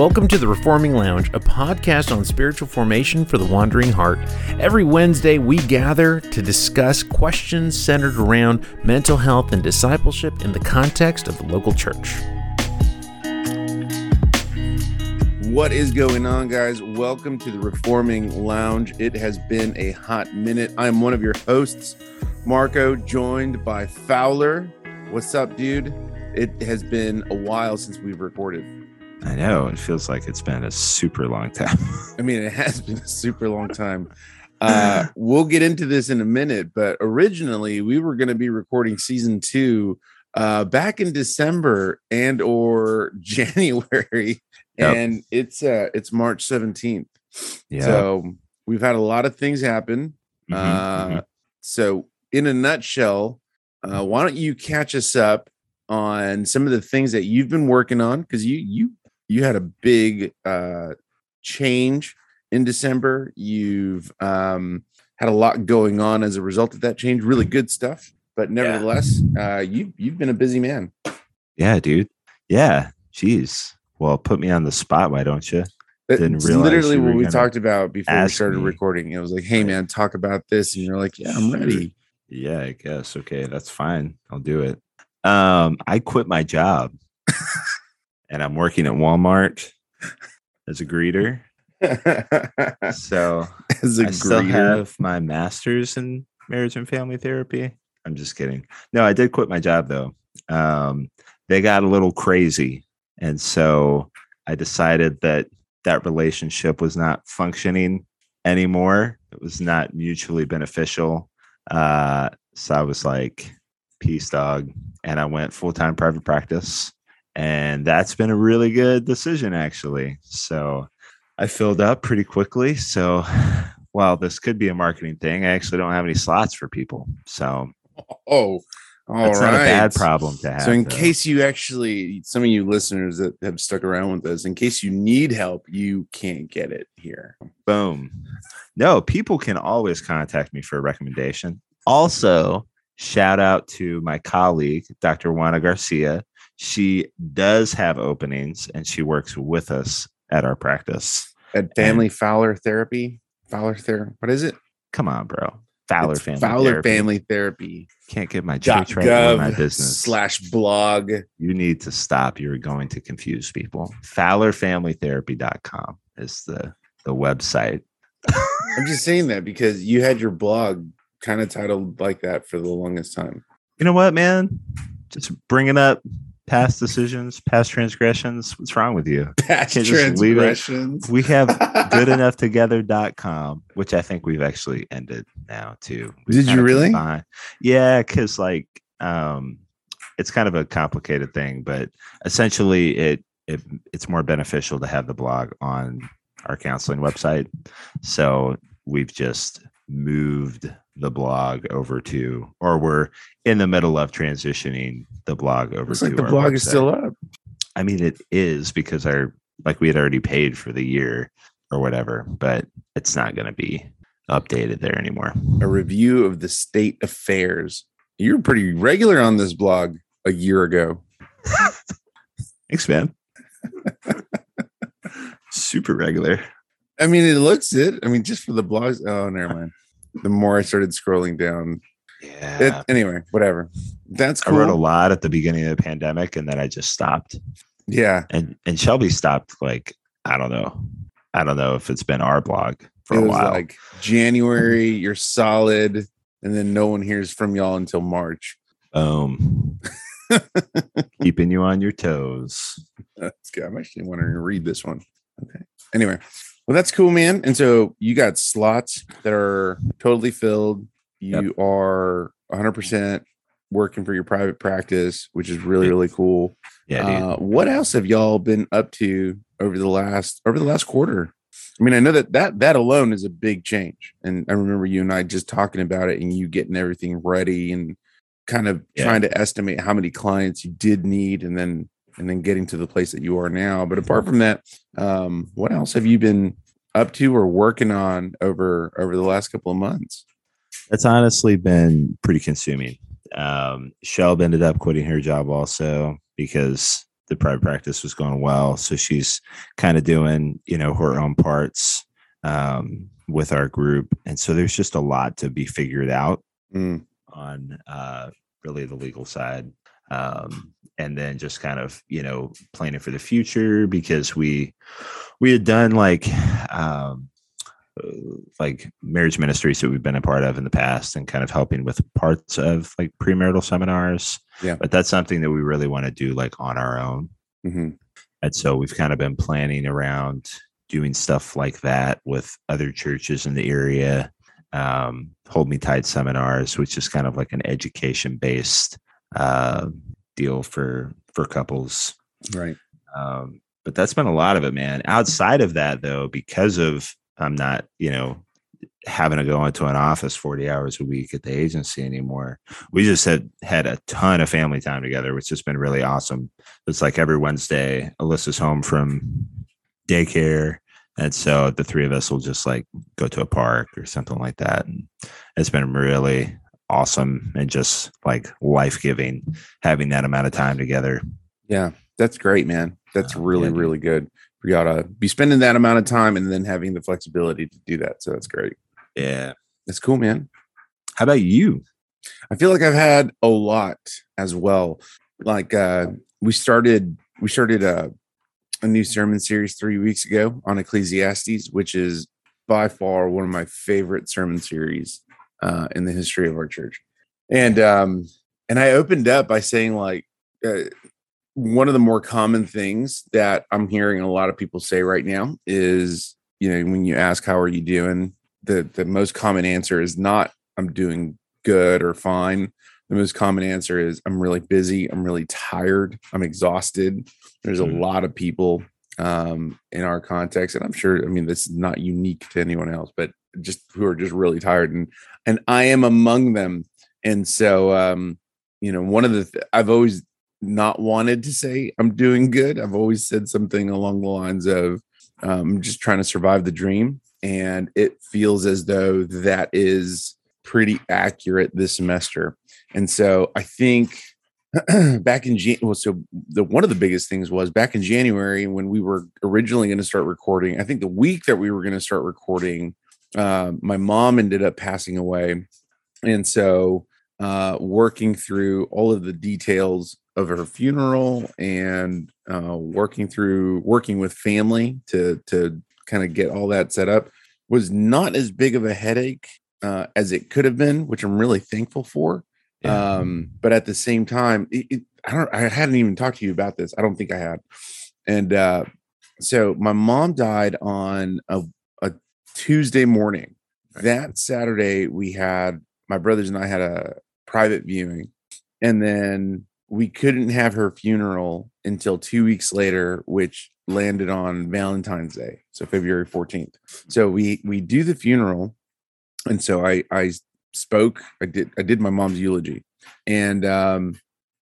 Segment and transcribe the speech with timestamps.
[0.00, 4.18] Welcome to the Reforming Lounge, a podcast on spiritual formation for the wandering heart.
[4.58, 10.58] Every Wednesday, we gather to discuss questions centered around mental health and discipleship in the
[10.58, 12.14] context of the local church.
[15.52, 16.80] What is going on, guys?
[16.80, 18.94] Welcome to the Reforming Lounge.
[18.98, 20.72] It has been a hot minute.
[20.78, 21.96] I'm one of your hosts,
[22.46, 24.62] Marco, joined by Fowler.
[25.10, 25.92] What's up, dude?
[26.34, 28.79] It has been a while since we've recorded.
[29.24, 29.66] I know.
[29.68, 31.76] It feels like it's been a super long time.
[32.18, 34.08] I mean, it has been a super long time.
[34.60, 38.50] Uh, we'll get into this in a minute, but originally we were going to be
[38.50, 39.98] recording season two
[40.34, 44.40] uh, back in December and or January,
[44.78, 44.96] Yep.
[44.96, 47.06] and it's uh, it's March 17th.
[47.68, 47.82] Yeah.
[47.84, 48.34] So
[48.66, 50.14] we've had a lot of things happen.
[50.50, 51.22] Mhm, uh, mhm.
[51.62, 53.40] So, in a nutshell,
[53.82, 55.48] uh, why don't you catch us up
[55.88, 58.20] on some of the things that you've been working on?
[58.22, 58.92] Because you you
[59.30, 60.94] you had a big uh,
[61.40, 62.16] change
[62.50, 63.32] in December.
[63.36, 64.84] You've um,
[65.16, 67.22] had a lot going on as a result of that change.
[67.22, 70.90] Really good stuff, but nevertheless, uh, you you've been a busy man.
[71.56, 72.08] yeah, dude.
[72.48, 72.90] Yeah.
[73.14, 73.74] Jeez.
[74.00, 75.12] Well, put me on the spot.
[75.12, 75.64] Why don't you?
[76.08, 78.64] Didn't It's realize literally what we talked about before we started me.
[78.64, 79.12] recording.
[79.12, 81.94] It was like, "Hey, man, talk about this," and you're like, "Yeah, I'm ready."
[82.28, 83.16] Yeah, I guess.
[83.16, 84.18] Okay, that's fine.
[84.30, 84.80] I'll do it.
[85.22, 86.92] Um, I quit my job
[88.30, 89.70] and I'm working at Walmart
[90.68, 91.40] as a greeter.
[92.92, 93.46] So
[93.82, 97.74] As a I still have my master's in marriage and family therapy.
[98.04, 98.66] I'm just kidding.
[98.92, 100.14] No, I did quit my job though.
[100.48, 101.10] Um,
[101.48, 102.84] they got a little crazy,
[103.18, 104.10] and so
[104.46, 105.46] I decided that
[105.84, 108.06] that relationship was not functioning
[108.44, 109.18] anymore.
[109.32, 111.30] It was not mutually beneficial.
[111.70, 113.52] Uh, so I was like,
[114.00, 114.70] "Peace, dog,"
[115.04, 116.92] and I went full time private practice,
[117.34, 120.18] and that's been a really good decision actually.
[120.22, 120.88] So
[121.38, 122.74] I filled up pretty quickly.
[122.74, 123.24] So
[123.92, 127.08] while this could be a marketing thing, I actually don't have any slots for people.
[127.26, 127.70] So
[128.26, 128.60] Oh,
[129.08, 130.62] all that's not a bad problem to have.
[130.62, 130.90] So, in though.
[130.90, 134.82] case you actually, some of you listeners that have stuck around with us, in case
[134.82, 137.36] you need help, you can't get it here.
[137.66, 138.10] boom.
[138.76, 141.60] No, people can always contact me for a recommendation.
[141.86, 142.66] Also,
[142.96, 145.32] shout out to my colleague, Dr.
[145.32, 146.24] Juana Garcia.
[146.62, 151.32] She does have openings and she works with us at our practice.
[151.54, 154.54] At Family Fowler Therapy, Fowler Therapy, what is it?
[154.92, 155.58] Come on, bro.
[155.88, 156.88] Fowler It's Family Fowler Therapy.
[156.90, 157.88] Family Therapy.
[158.08, 160.00] Can't get my church right or my business.
[160.00, 161.10] slash blog.
[161.38, 162.38] you need to stop.
[162.38, 163.94] You're going to confuse people.
[164.04, 166.74] FowlerFamilyTherapy.com is the
[167.06, 167.80] the website.
[168.28, 170.86] I'm just saying that because you had your blog
[171.22, 173.46] kind of titled like that for the longest time.
[173.78, 174.60] You know what, man?
[175.08, 176.02] Just bringing up
[176.50, 178.58] past decisions, past transgressions.
[178.58, 179.32] What's wrong with you?
[179.38, 181.08] Past leave transgressions.
[181.08, 181.46] We have
[181.92, 186.12] goodenoughtogether.com, which I think we've actually ended now too.
[186.26, 186.86] We've Did you really?
[186.86, 187.24] combined-
[187.60, 188.66] Yeah, because like
[188.98, 189.60] um
[190.18, 191.90] it's kind of a complicated thing, but
[192.24, 193.60] essentially it it
[193.92, 196.00] it's more beneficial to have the blog on
[196.46, 197.46] our counseling website.
[198.02, 198.56] So
[198.86, 203.08] we've just moved the blog over to or we're
[203.44, 206.88] in the middle of transitioning the blog over Looks to like the blog is still
[206.88, 207.14] up.
[207.76, 209.34] I mean, it is because our
[209.64, 211.30] like we had already paid for the year
[211.70, 212.66] or whatever, but
[212.96, 213.84] it's not going to be
[214.30, 215.32] updated there anymore.
[215.60, 217.84] a review of the state affairs.
[218.18, 221.02] You were pretty regular on this blog a year ago.
[222.68, 223.14] Thanks, man.
[225.50, 226.40] Super regular.
[227.00, 227.98] I mean, it looks it.
[228.02, 229.04] I mean, just for the blogs.
[229.06, 229.72] Oh, never mind.
[230.22, 231.80] The more I started scrolling down,
[232.22, 232.62] Yeah.
[232.80, 233.70] it, anyway, whatever.
[234.08, 234.58] That's I cool.
[234.58, 237.36] wrote a lot at the beginning of the pandemic, and then I just stopped.
[237.86, 239.54] Yeah, And and Shelby stopped.
[239.60, 239.94] Like
[240.24, 240.80] I don't know.
[241.34, 243.50] I don't know if it's been our blog for it a while.
[243.50, 244.88] like January.
[244.88, 246.06] You're solid,
[246.42, 248.58] and then no one hears from y'all until March.
[248.92, 249.78] Um
[251.22, 252.78] Keeping you on your toes.
[253.16, 253.64] That's good.
[253.64, 255.02] I'm actually wanting to read this one.
[255.42, 255.64] Okay.
[255.94, 256.18] Anyway,
[256.70, 257.40] well, that's cool, man.
[257.42, 260.86] And so you got slots that are totally filled.
[261.18, 263.24] You are 100%
[263.72, 266.56] working for your private practice, which is really, really cool.
[266.86, 267.08] Yeah.
[267.32, 271.34] Uh, what else have y'all been up to over the last over the last quarter?
[271.80, 274.86] I mean, I know that that that alone is a big change, and I remember
[274.86, 277.96] you and I just talking about it, and you getting everything ready and
[278.46, 279.06] kind of Yeah.
[279.06, 281.88] trying to estimate how many clients you did need, and then
[282.18, 283.84] and then getting to the place that you are now.
[283.84, 284.62] But apart from that,
[284.96, 286.56] um, what else have you been
[286.94, 290.24] up to or working on over over the last couple of months?
[290.90, 292.98] It's honestly been pretty consuming.
[293.34, 298.76] Um, Shelb ended up quitting her job also because the private practice was going well.
[298.76, 299.40] So she's
[299.76, 302.04] kind of doing, you know, her own parts
[302.42, 304.16] um, with our group.
[304.26, 306.42] And so there's just a lot to be figured out
[306.74, 307.04] Mm.
[307.32, 308.30] on uh,
[308.64, 309.70] really the legal side.
[310.10, 314.74] Um, and then just kind of, you know, planning for the future because we,
[315.40, 316.28] we had done like,
[316.70, 317.30] um,
[317.98, 321.42] uh, like marriage ministries that we've been a part of in the past and kind
[321.42, 324.38] of helping with parts of like premarital seminars.
[324.62, 324.76] Yeah.
[324.76, 327.30] But that's something that we really want to do like on our own.
[327.64, 327.90] hmm
[328.42, 330.50] And so we've kind of been planning around
[330.90, 334.30] doing stuff like that with other churches in the area.
[334.74, 338.98] Um, Hold Me Tight seminars, which is kind of like an education based
[339.34, 339.86] uh,
[340.40, 342.14] deal for for couples.
[342.54, 342.76] Right.
[343.14, 345.02] Um, but that's been a lot of it, man.
[345.04, 348.44] Outside of that, though, because of I'm not, you know,
[349.06, 352.58] having to go into an office 40 hours a week at the agency anymore.
[352.92, 356.50] We just had had a ton of family time together, which has been really awesome.
[356.86, 359.46] It's like every Wednesday, Alyssa's home from
[360.08, 360.78] daycare.
[361.18, 364.38] And so the three of us will just like go to a park or something
[364.38, 364.86] like that.
[364.86, 365.08] And
[365.56, 366.56] it's been really
[366.90, 371.22] awesome and just like life giving having that amount of time together.
[371.68, 372.96] Yeah, that's great, man.
[373.14, 374.30] That's Oh, really, yeah, really good.
[374.62, 377.96] We gotta be spending that amount of time and then having the flexibility to do
[377.98, 378.22] that.
[378.22, 378.74] So that's great.
[379.16, 379.54] Yeah.
[379.86, 380.48] That's cool, man.
[381.14, 381.84] How about you?
[382.50, 383.98] I feel like I've had a lot
[384.36, 385.00] as well.
[385.42, 386.08] Like uh
[386.40, 388.12] we started we started a
[388.82, 392.26] a new sermon series 3 weeks ago on Ecclesiastes, which is
[392.66, 395.20] by far one of my favorite sermon series
[395.62, 397.00] uh in the history of our church.
[397.50, 398.26] And um
[398.68, 400.26] and I opened up by saying like
[400.64, 400.84] uh,
[401.54, 405.24] one of the more common things that I'm hearing a lot of people say right
[405.24, 409.64] now is, you know, when you ask how are you doing, the the most common
[409.64, 412.72] answer is not I'm doing good or fine.
[413.10, 417.28] The most common answer is I'm really busy, I'm really tired, I'm exhausted.
[417.64, 418.00] There's a Mhm.
[418.00, 418.82] lot of people
[419.20, 422.92] um in our context and I'm sure I mean this is not unique to anyone
[422.92, 423.30] else, but
[423.60, 425.08] just who are just really tired and
[425.46, 426.84] and I am among them.
[427.24, 428.38] And so um
[428.80, 430.22] you know, one of the th- I've always
[430.62, 432.78] not wanted to say I'm doing good.
[432.78, 435.02] I've always said something along the lines of
[435.42, 437.20] um, just trying to survive the dream.
[437.42, 442.56] And it feels as though that is pretty accurate this semester.
[442.94, 444.22] And so I think
[445.20, 448.66] back in Jan- well, so the one of the biggest things was back in January
[448.66, 450.80] when we were originally going to start recording.
[450.80, 452.94] I think the week that we were going to start recording,
[453.36, 455.66] uh, my mom ended up passing away,
[456.22, 457.06] and so
[457.40, 464.18] uh, working through all of the details of her funeral and uh, working through working
[464.18, 467.28] with family to to kind of get all that set up
[467.68, 469.48] was not as big of a headache
[469.82, 472.44] uh, as it could have been, which I'm really thankful for.
[472.82, 473.16] Yeah.
[473.16, 475.54] Um, but at the same time, it, it, I don't.
[475.54, 476.94] I hadn't even talked to you about this.
[476.96, 477.60] I don't think I had.
[478.26, 478.84] And uh,
[479.40, 481.62] so my mom died on a,
[482.02, 482.12] a
[482.54, 483.54] Tuesday morning.
[483.94, 487.16] That Saturday, we had my brothers and I had a
[487.46, 488.30] private viewing,
[488.80, 495.34] and then we couldn't have her funeral until two weeks later, which landed on Valentine's
[495.34, 496.74] Day, so February 14th.
[497.08, 498.76] So we we do the funeral,
[499.46, 500.32] and so I I
[500.72, 501.22] spoke.
[501.42, 502.84] I did I did my mom's eulogy,
[503.26, 504.20] and um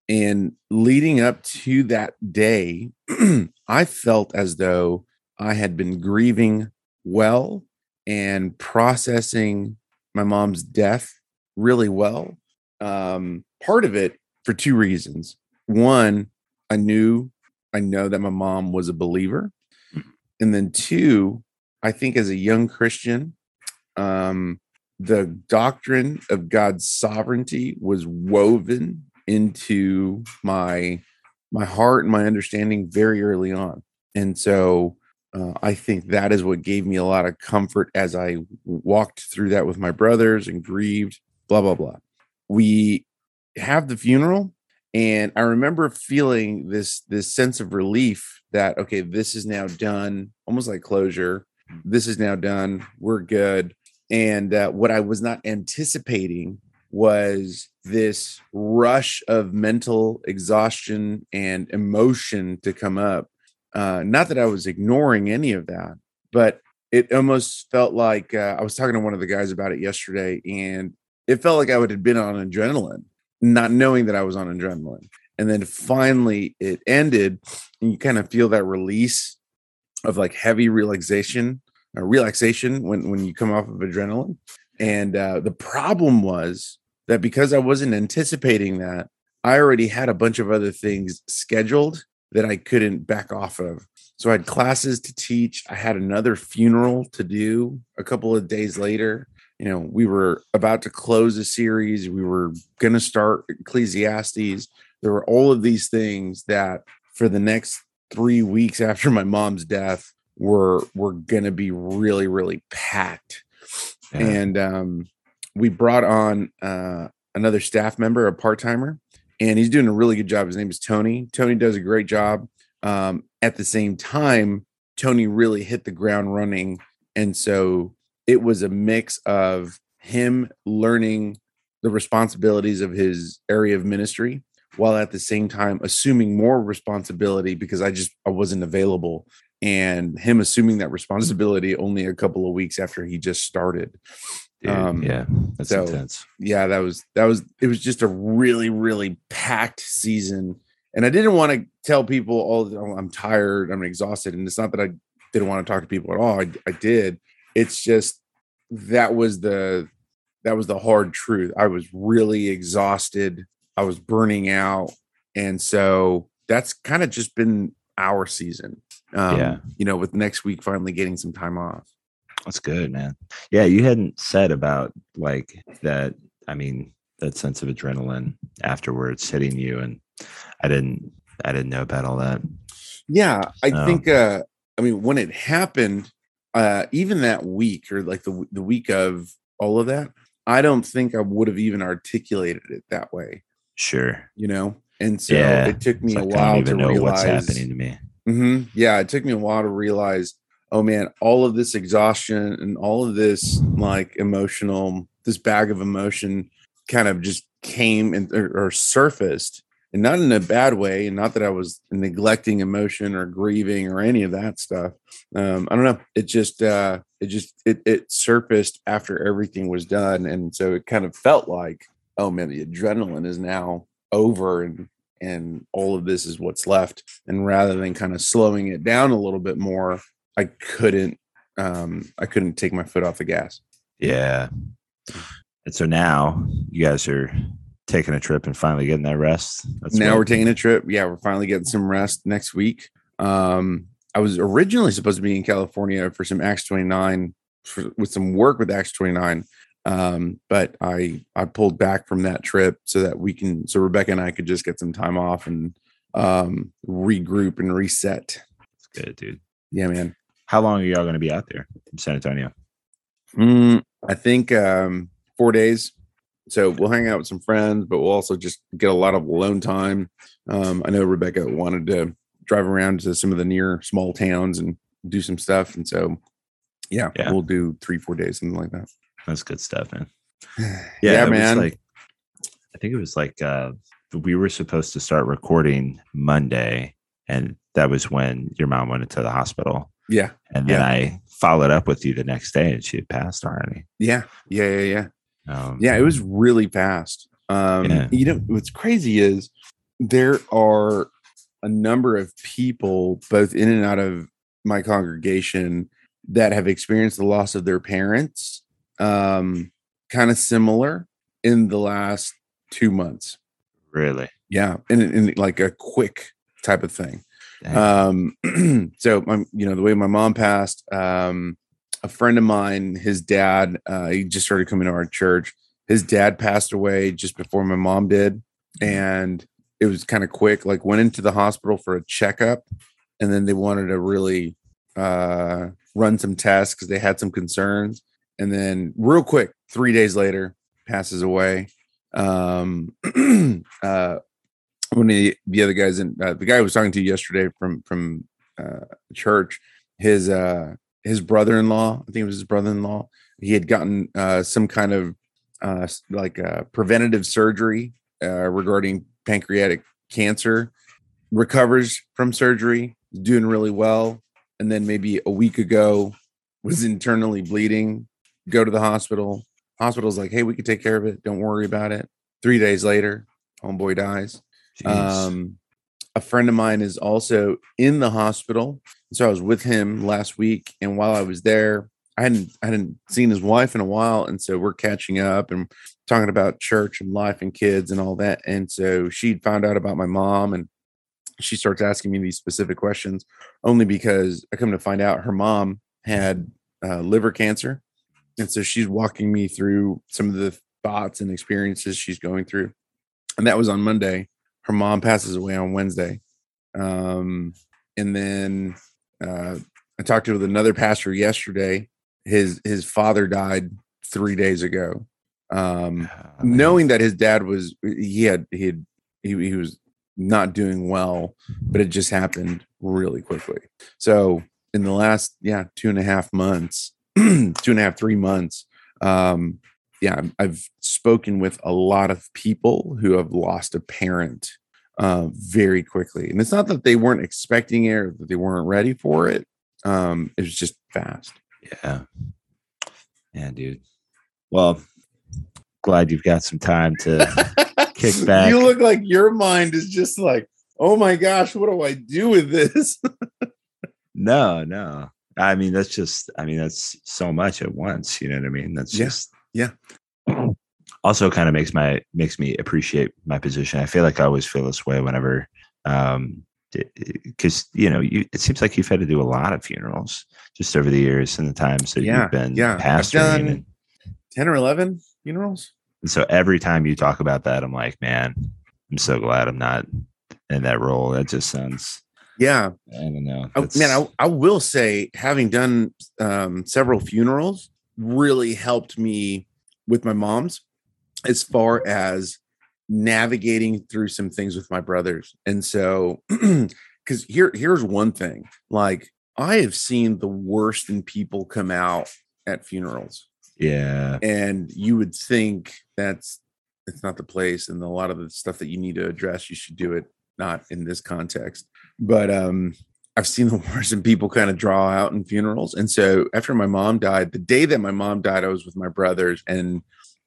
[0.08, 2.90] and leading up to that day,
[3.68, 5.04] I felt as though
[5.38, 6.70] I had been grieving
[7.04, 7.64] well
[8.06, 9.76] and processing
[10.14, 11.12] my mom's death
[11.56, 12.38] really well.
[12.80, 15.36] Um, part of it for two reasons.
[15.66, 16.28] One,
[16.70, 17.30] I knew,
[17.74, 19.52] I know that my mom was a believer.
[20.40, 21.42] And then two,
[21.82, 23.36] I think as a young Christian,
[23.96, 24.60] um,
[24.98, 31.02] the doctrine of God's sovereignty was woven into my
[31.50, 33.82] my heart and my understanding very early on.
[34.14, 34.96] And so
[35.32, 39.20] uh, I think that is what gave me a lot of comfort as I walked
[39.32, 41.96] through that with my brothers and grieved, blah, blah, blah.
[42.48, 43.06] We
[43.56, 44.52] have the funeral
[44.94, 50.32] and I remember feeling this this sense of relief that okay, this is now done,
[50.46, 51.46] almost like closure.
[51.84, 52.86] This is now done.
[52.98, 53.74] We're good.
[54.10, 56.60] And uh, what I was not anticipating
[56.90, 63.28] was this rush of mental exhaustion and emotion to come up.
[63.74, 65.98] Uh, not that I was ignoring any of that,
[66.32, 66.60] but
[66.90, 69.80] it almost felt like uh, I was talking to one of the guys about it
[69.80, 70.94] yesterday, and
[71.26, 73.04] it felt like I would have been on adrenaline,
[73.42, 75.08] not knowing that I was on adrenaline.
[75.38, 77.38] And then finally it ended,
[77.80, 79.36] and you kind of feel that release
[80.04, 81.60] of like heavy relaxation,
[81.96, 84.36] uh, relaxation when when you come off of adrenaline.
[84.80, 86.78] And uh, the problem was
[87.08, 89.08] that because I wasn't anticipating that,
[89.42, 93.86] I already had a bunch of other things scheduled that I couldn't back off of.
[94.16, 95.64] So I had classes to teach.
[95.70, 99.28] I had another funeral to do a couple of days later.
[99.58, 102.08] You know, we were about to close a series.
[102.08, 104.68] We were going to start Ecclesiastes.
[105.02, 106.82] There were all of these things that
[107.14, 112.26] for the next three weeks after my mom's death were were going to be really,
[112.26, 113.44] really packed.
[114.12, 114.20] Yeah.
[114.20, 115.08] And um,
[115.54, 118.98] we brought on uh, another staff member, a part timer,
[119.40, 120.46] and he's doing a really good job.
[120.46, 121.28] His name is Tony.
[121.32, 122.48] Tony does a great job.
[122.82, 124.64] Um, at the same time,
[124.96, 126.78] Tony really hit the ground running.
[127.14, 127.94] And so
[128.26, 131.38] it was a mix of him learning
[131.82, 134.42] the responsibilities of his area of ministry
[134.76, 139.26] while at the same time assuming more responsibility because I just I wasn't available
[139.62, 143.98] and him assuming that responsibility only a couple of weeks after he just started.
[144.62, 145.24] Dude, Um, yeah,
[145.56, 146.24] that's so- intense.
[146.38, 150.56] yeah that was that was it was just a really really packed season
[150.94, 154.58] and i didn't want to tell people all oh, i'm tired i'm exhausted and it's
[154.58, 154.88] not that i
[155.32, 157.20] didn't want to talk to people at all i, I did
[157.54, 158.20] it's just
[158.72, 159.88] that was the
[160.42, 163.46] that was the hard truth i was really exhausted
[163.76, 164.90] i was burning out
[165.36, 168.80] and so that's kind of just been our season
[169.14, 169.56] um Yeah.
[169.76, 171.84] you know with next week finally getting some time off
[172.44, 173.16] That's good, man.
[173.50, 175.52] Yeah, you hadn't said about like
[175.82, 176.14] that.
[176.46, 180.00] I mean, that sense of adrenaline afterwards hitting you, and
[180.62, 181.10] I didn't,
[181.44, 182.40] I didn't know about all that.
[183.08, 183.84] Yeah, I Oh.
[183.86, 184.42] think uh
[184.78, 186.10] I mean when it happened
[186.54, 189.28] uh even that week or like the the week of
[189.58, 190.08] all of that,
[190.46, 193.42] I don't think I would have even articulated it that way,
[193.74, 194.30] Sure.
[194.36, 194.76] you know?
[195.00, 197.98] And so Yeah, it took me So a while to realize what's happening to me.
[198.28, 198.68] Mhm.
[198.74, 200.34] Yeah, it took me a while to realize,
[200.70, 205.80] oh man, all of this exhaustion and all of this like emotional, this bag of
[205.80, 206.50] emotion
[206.88, 209.62] kind of just came and or, or surfaced,
[209.92, 213.90] and not in a bad way, and not that I was neglecting emotion or grieving
[213.90, 214.92] or any of that stuff.
[215.34, 216.00] Um, I don't know.
[216.14, 220.26] It just uh it just it it surfaced after everything was done.
[220.26, 221.86] And so it kind of felt like,
[222.16, 224.88] oh man, the adrenaline is now over and
[225.20, 229.10] and all of this is what's left and rather than kind of slowing it down
[229.10, 230.00] a little bit more
[230.36, 231.18] i couldn't
[231.56, 233.60] um i couldn't take my foot off the gas
[233.98, 234.48] Yeah.
[235.66, 237.30] And so now you guys are
[237.86, 239.66] taking a trip and finally getting that rest.
[239.80, 242.88] That's now we're taking a trip yeah we're finally getting some rest next week
[243.18, 247.34] um i was originally supposed to be in california for some acts 29
[247.64, 249.44] for, with some work with acts 29
[249.88, 254.12] um but i i pulled back from that trip so that we can so rebecca
[254.12, 255.74] and i could just get some time off and
[256.14, 258.38] um regroup and reset
[258.94, 259.40] That's good, dude.
[259.70, 260.14] yeah man
[260.46, 262.50] How long are y'all going to be out there in San Antonio?
[263.36, 265.92] Mm, I think um, four days.
[266.48, 269.26] So we'll hang out with some friends, but we'll also just get a lot of
[269.28, 270.08] alone time.
[270.48, 272.16] Um, I know Rebecca wanted to
[272.46, 276.16] drive around to some of the near small towns and do some stuff, and so
[276.88, 277.30] yeah, Yeah.
[277.30, 278.88] we'll do three, four days, something like that.
[279.28, 280.06] That's good stuff, man.
[280.58, 281.58] Yeah, Yeah, man.
[281.58, 281.78] like
[282.74, 283.72] I think it was like uh
[284.14, 286.94] we were supposed to start recording Monday,
[287.28, 289.92] and that was when your mom went into the hospital.
[290.08, 290.86] yeah, And then Yeah.
[290.86, 293.84] I followed up with you the next day, and she had passed already.
[293.98, 295.54] yeah, yeah, yeah, yeah.
[295.54, 297.28] Um, Yeah, it was really fast.
[297.50, 298.08] Um, Yeah.
[298.10, 299.50] You know, what's crazy is
[300.00, 301.10] there are
[301.62, 304.28] a number of people, both in and out of
[304.64, 305.90] my congregation,
[306.30, 308.62] that have experienced the loss of their parents,
[308.98, 309.72] um,
[310.08, 311.06] kind of similar
[311.42, 312.34] in the last
[312.70, 313.38] two months.
[313.92, 314.28] really.
[314.50, 316.30] Yeah, in, in like a quick
[316.62, 317.24] type of thing.
[317.62, 317.76] Dang.
[318.44, 321.56] Um, so my, you know, the way my mom passed, um,
[322.02, 325.52] a friend of mine, his dad, uh, he just started coming to our church.
[325.86, 328.42] His dad passed away just before my mom did,
[328.80, 329.44] and
[329.80, 330.64] it was kind of quick.
[330.64, 332.64] Like went into the hospital for a checkup,
[333.20, 334.54] and then they wanted to really
[334.96, 338.02] uh, run some tests because they had some concerns.
[338.38, 340.54] And then real quick, three days later,
[340.86, 341.68] passes away.
[342.14, 342.94] Um,
[343.82, 344.18] uh,
[344.92, 347.48] one of the, the other guys in uh, the guy I was talking to yesterday
[347.58, 348.24] from from
[348.58, 349.60] uh, church,
[349.98, 353.08] his uh, his brother-in-law, I think it was his brother-in-law,
[353.40, 355.14] he had gotten uh, some kind of
[355.62, 357.92] uh, like uh, preventative surgery
[358.22, 360.72] uh, regarding pancreatic cancer,
[361.30, 364.22] recovers from surgery, doing really well,
[364.58, 366.14] and then maybe a week ago
[366.62, 368.08] was internally bleeding.
[368.48, 369.44] Go to the hospital.
[369.78, 371.22] Hospital's like, hey, we can take care of it.
[371.22, 372.08] Don't worry about it.
[372.42, 373.26] Three days later,
[373.62, 374.42] homeboy dies.
[374.82, 374.90] Jeez.
[374.90, 375.58] Um,
[376.14, 378.80] a friend of mine is also in the hospital.
[379.12, 382.66] So I was with him last week, and while I was there, I hadn't I
[382.66, 385.70] hadn't seen his wife in a while, and so we're catching up and
[386.08, 388.40] talking about church and life and kids and all that.
[388.46, 390.68] And so she'd found out about my mom, and
[391.40, 393.24] she starts asking me these specific questions
[393.62, 396.50] only because I come to find out her mom had
[396.84, 397.82] uh, liver cancer.
[398.38, 402.72] And so she's walking me through some of the thoughts and experiences she's going through.
[403.36, 404.28] And that was on Monday.
[404.62, 406.20] Her mom passes away on Wednesday.
[406.78, 407.54] Um,
[407.96, 408.76] and then
[409.24, 409.56] uh,
[409.98, 411.88] I talked to with another pastor yesterday.
[412.24, 413.70] His his father died
[414.04, 415.06] three days ago.
[415.50, 416.08] Um,
[416.40, 418.86] Oh, knowing that his dad was he had he had
[419.22, 419.80] he, he was
[420.16, 423.58] not doing well but it just happened really quickly
[423.98, 424.42] so
[424.74, 426.92] in the last yeah two and a half months
[427.62, 428.66] two and a half three months
[429.00, 429.58] um
[430.00, 434.50] yeah I've- spoken with a lot of people who have lost a parent
[434.98, 438.66] uh very quickly and it's not that they weren't expecting it or that they weren't
[438.66, 439.46] ready for it
[439.84, 441.32] um it was just fast
[441.84, 442.02] Yeah.
[443.34, 443.80] Yeah, dude.
[444.50, 444.80] Well,
[445.82, 447.26] glad you've got some time to
[447.94, 448.48] kick back.
[448.48, 450.48] You look like your mind is just like,
[450.80, 453.00] oh my gosh, what do I do with this?
[454.14, 455.10] No, no.
[455.38, 458.20] I mean, that's just, I mean, that's so much at once.
[458.20, 458.74] You know what I mean?
[458.74, 459.70] That's Yeah, just, yeah.
[461.04, 463.78] Also, kind of makes my makes me appreciate my position.
[463.78, 465.48] I feel like I always feel this way whenever,
[465.84, 466.42] um,
[467.24, 470.26] because you know, you it seems like you've had to do a lot of funerals
[470.56, 472.74] just over the years and the times that Yeah, you've been yeah.
[472.74, 473.12] I've pastoring.
[473.12, 473.64] done- and,
[474.32, 475.72] 10 or 11 funerals?
[476.02, 478.34] and so every time you talk about that, I'm like, man,
[478.90, 479.86] I'm so glad I'm not
[480.50, 481.10] in that role.
[481.10, 482.02] That just sounds,
[482.38, 482.70] Yeah.
[482.92, 483.50] I don't know.
[483.54, 489.46] I, man, I, I will say, having done um, several funerals really helped me
[489.86, 490.60] with my mom's
[491.26, 492.38] as far as
[492.88, 495.34] navigating through some things with my brothers.
[495.46, 501.44] And so, because here, here's one thing like, I have seen the worst in people
[501.44, 502.10] come out
[502.46, 503.28] at funerals.
[503.56, 506.40] yeah, and you would think that's
[506.88, 509.50] it's not the place and a lot of the stuff that you need to address
[509.50, 510.06] you should do it
[510.38, 512.74] not in this context but um
[513.16, 515.74] i've seen the worst in people kind of draw out in funerals.
[515.74, 518.76] And so after my mom died the day that my mom died i was with
[518.76, 519.82] my brothers and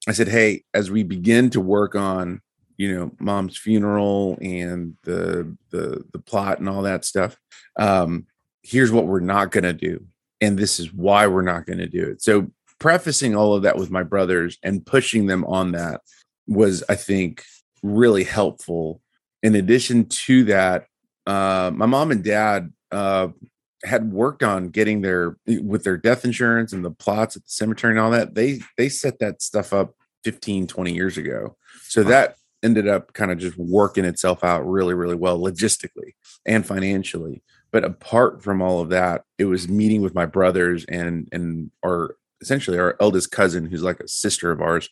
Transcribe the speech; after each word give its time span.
i 0.07 0.11
said 0.11 0.27
hey 0.27 0.63
as 0.73 0.91
we 0.91 1.03
begin 1.03 1.49
to 1.51 1.61
work 1.61 1.95
on 1.95 2.41
you 2.77 2.93
know 2.93 3.11
mom's 3.19 3.57
funeral 3.57 4.37
and 4.41 4.95
the 5.03 5.55
the 5.69 6.03
the 6.11 6.19
plot 6.19 6.59
and 6.59 6.67
all 6.67 6.81
that 6.81 7.05
stuff 7.05 7.37
um 7.77 8.25
here's 8.63 8.91
what 8.91 9.07
we're 9.07 9.19
not 9.19 9.51
going 9.51 9.63
to 9.63 9.73
do 9.73 10.05
and 10.41 10.57
this 10.57 10.79
is 10.79 10.91
why 10.91 11.27
we're 11.27 11.43
not 11.43 11.65
going 11.65 11.77
to 11.77 11.87
do 11.87 12.03
it. 12.03 12.21
So 12.21 12.51
prefacing 12.79 13.35
all 13.35 13.53
of 13.53 13.61
that 13.61 13.77
with 13.77 13.91
my 13.91 14.03
brothers 14.03 14.57
and 14.63 14.85
pushing 14.85 15.27
them 15.27 15.45
on 15.45 15.71
that 15.73 16.01
was 16.47 16.83
i 16.89 16.95
think 16.95 17.43
really 17.83 18.23
helpful. 18.23 19.01
In 19.43 19.55
addition 19.55 20.05
to 20.05 20.43
that 20.45 20.85
uh 21.27 21.71
my 21.73 21.85
mom 21.85 22.11
and 22.11 22.23
dad 22.23 22.71
uh 22.91 23.27
had 23.83 24.11
worked 24.11 24.43
on 24.43 24.69
getting 24.69 25.01
their 25.01 25.37
with 25.61 25.83
their 25.83 25.97
death 25.97 26.23
insurance 26.23 26.73
and 26.73 26.85
the 26.85 26.91
plots 26.91 27.35
at 27.35 27.43
the 27.43 27.49
cemetery 27.49 27.91
and 27.91 27.99
all 27.99 28.11
that 28.11 28.35
they 28.35 28.59
they 28.77 28.89
set 28.89 29.19
that 29.19 29.41
stuff 29.41 29.73
up 29.73 29.95
15 30.23 30.67
20 30.67 30.93
years 30.93 31.17
ago. 31.17 31.57
So 31.83 32.03
that 32.03 32.35
ended 32.63 32.87
up 32.87 33.13
kind 33.13 33.31
of 33.31 33.39
just 33.39 33.57
working 33.57 34.05
itself 34.05 34.43
out 34.43 34.61
really 34.61 34.93
really 34.93 35.15
well 35.15 35.39
logistically 35.39 36.13
and 36.45 36.65
financially. 36.65 37.43
But 37.71 37.85
apart 37.85 38.43
from 38.43 38.61
all 38.61 38.81
of 38.81 38.89
that 38.89 39.23
it 39.37 39.45
was 39.45 39.67
meeting 39.67 40.01
with 40.01 40.13
my 40.13 40.25
brothers 40.25 40.85
and 40.85 41.27
and 41.31 41.71
our 41.83 42.15
essentially 42.41 42.77
our 42.77 42.97
eldest 42.99 43.31
cousin 43.31 43.65
who's 43.65 43.83
like 43.83 43.99
a 43.99 44.07
sister 44.07 44.51
of 44.51 44.61
ours 44.61 44.89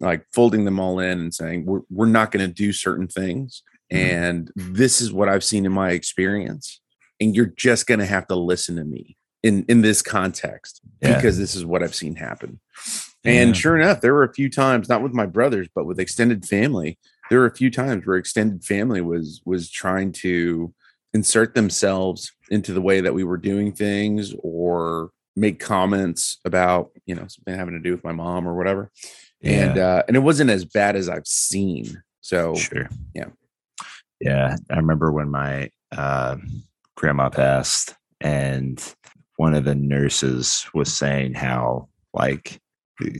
like 0.00 0.26
folding 0.32 0.64
them 0.64 0.80
all 0.80 0.98
in 0.98 1.20
and 1.20 1.34
saying 1.34 1.64
we're, 1.64 1.82
we're 1.90 2.06
not 2.06 2.32
going 2.32 2.44
to 2.46 2.52
do 2.52 2.72
certain 2.72 3.06
things. 3.06 3.62
And 3.90 4.50
this 4.54 5.00
is 5.00 5.12
what 5.12 5.28
i've 5.28 5.44
seen 5.44 5.64
in 5.66 5.72
my 5.72 5.90
experience 5.90 6.80
and 7.20 7.34
you're 7.34 7.46
just 7.56 7.86
going 7.86 8.00
to 8.00 8.06
have 8.06 8.26
to 8.26 8.36
listen 8.36 8.76
to 8.76 8.84
me 8.84 9.16
in 9.42 9.64
in 9.68 9.80
this 9.82 10.02
context 10.02 10.80
Yeah. 11.00 11.16
because 11.16 11.38
this 11.38 11.54
is 11.54 11.64
what 11.64 11.82
i've 11.82 11.94
seen 11.94 12.16
happen 12.16 12.60
Yeah. 13.24 13.32
and 13.42 13.56
sure 13.56 13.76
enough 13.78 14.00
there 14.00 14.14
were 14.14 14.24
a 14.24 14.32
few 14.34 14.50
times 14.50 14.88
not 14.88 15.02
with 15.02 15.12
my 15.14 15.26
brothers 15.26 15.68
but 15.74 15.86
with 15.86 15.98
extended 16.00 16.44
family 16.44 16.98
there 17.30 17.40
were 17.40 17.46
a 17.46 17.54
few 17.54 17.70
times 17.70 18.06
where 18.06 18.16
extended 18.16 18.64
family 18.64 19.00
was 19.00 19.40
was 19.44 19.70
trying 19.70 20.12
to 20.12 20.72
insert 21.14 21.54
themselves 21.54 22.32
into 22.50 22.72
the 22.72 22.82
way 22.82 23.00
that 23.00 23.14
we 23.14 23.24
were 23.24 23.36
doing 23.38 23.72
things 23.72 24.34
or 24.42 25.10
make 25.36 25.60
comments 25.60 26.38
about 26.44 26.90
you 27.06 27.14
know 27.14 27.26
something 27.28 27.54
having 27.54 27.74
to 27.74 27.80
do 27.80 27.92
with 27.92 28.02
my 28.04 28.12
mom 28.12 28.46
or 28.46 28.54
whatever 28.56 28.90
and 29.42 29.78
uh 29.78 30.02
and 30.08 30.16
it 30.16 30.20
wasn't 30.20 30.50
as 30.50 30.64
bad 30.64 30.96
as 30.96 31.08
i've 31.08 31.26
seen 31.26 32.02
so 32.20 32.54
Sure. 32.56 32.88
yeah. 33.14 33.26
Yeah. 34.20 34.56
I 34.70 34.76
remember 34.76 35.12
when 35.12 35.30
my 35.30 35.70
uh, 35.96 36.36
grandma 36.96 37.28
passed, 37.28 37.94
and 38.20 38.82
one 39.36 39.54
of 39.54 39.64
the 39.64 39.74
nurses 39.74 40.66
was 40.74 40.92
saying 40.92 41.34
how, 41.34 41.88
like, 42.12 42.60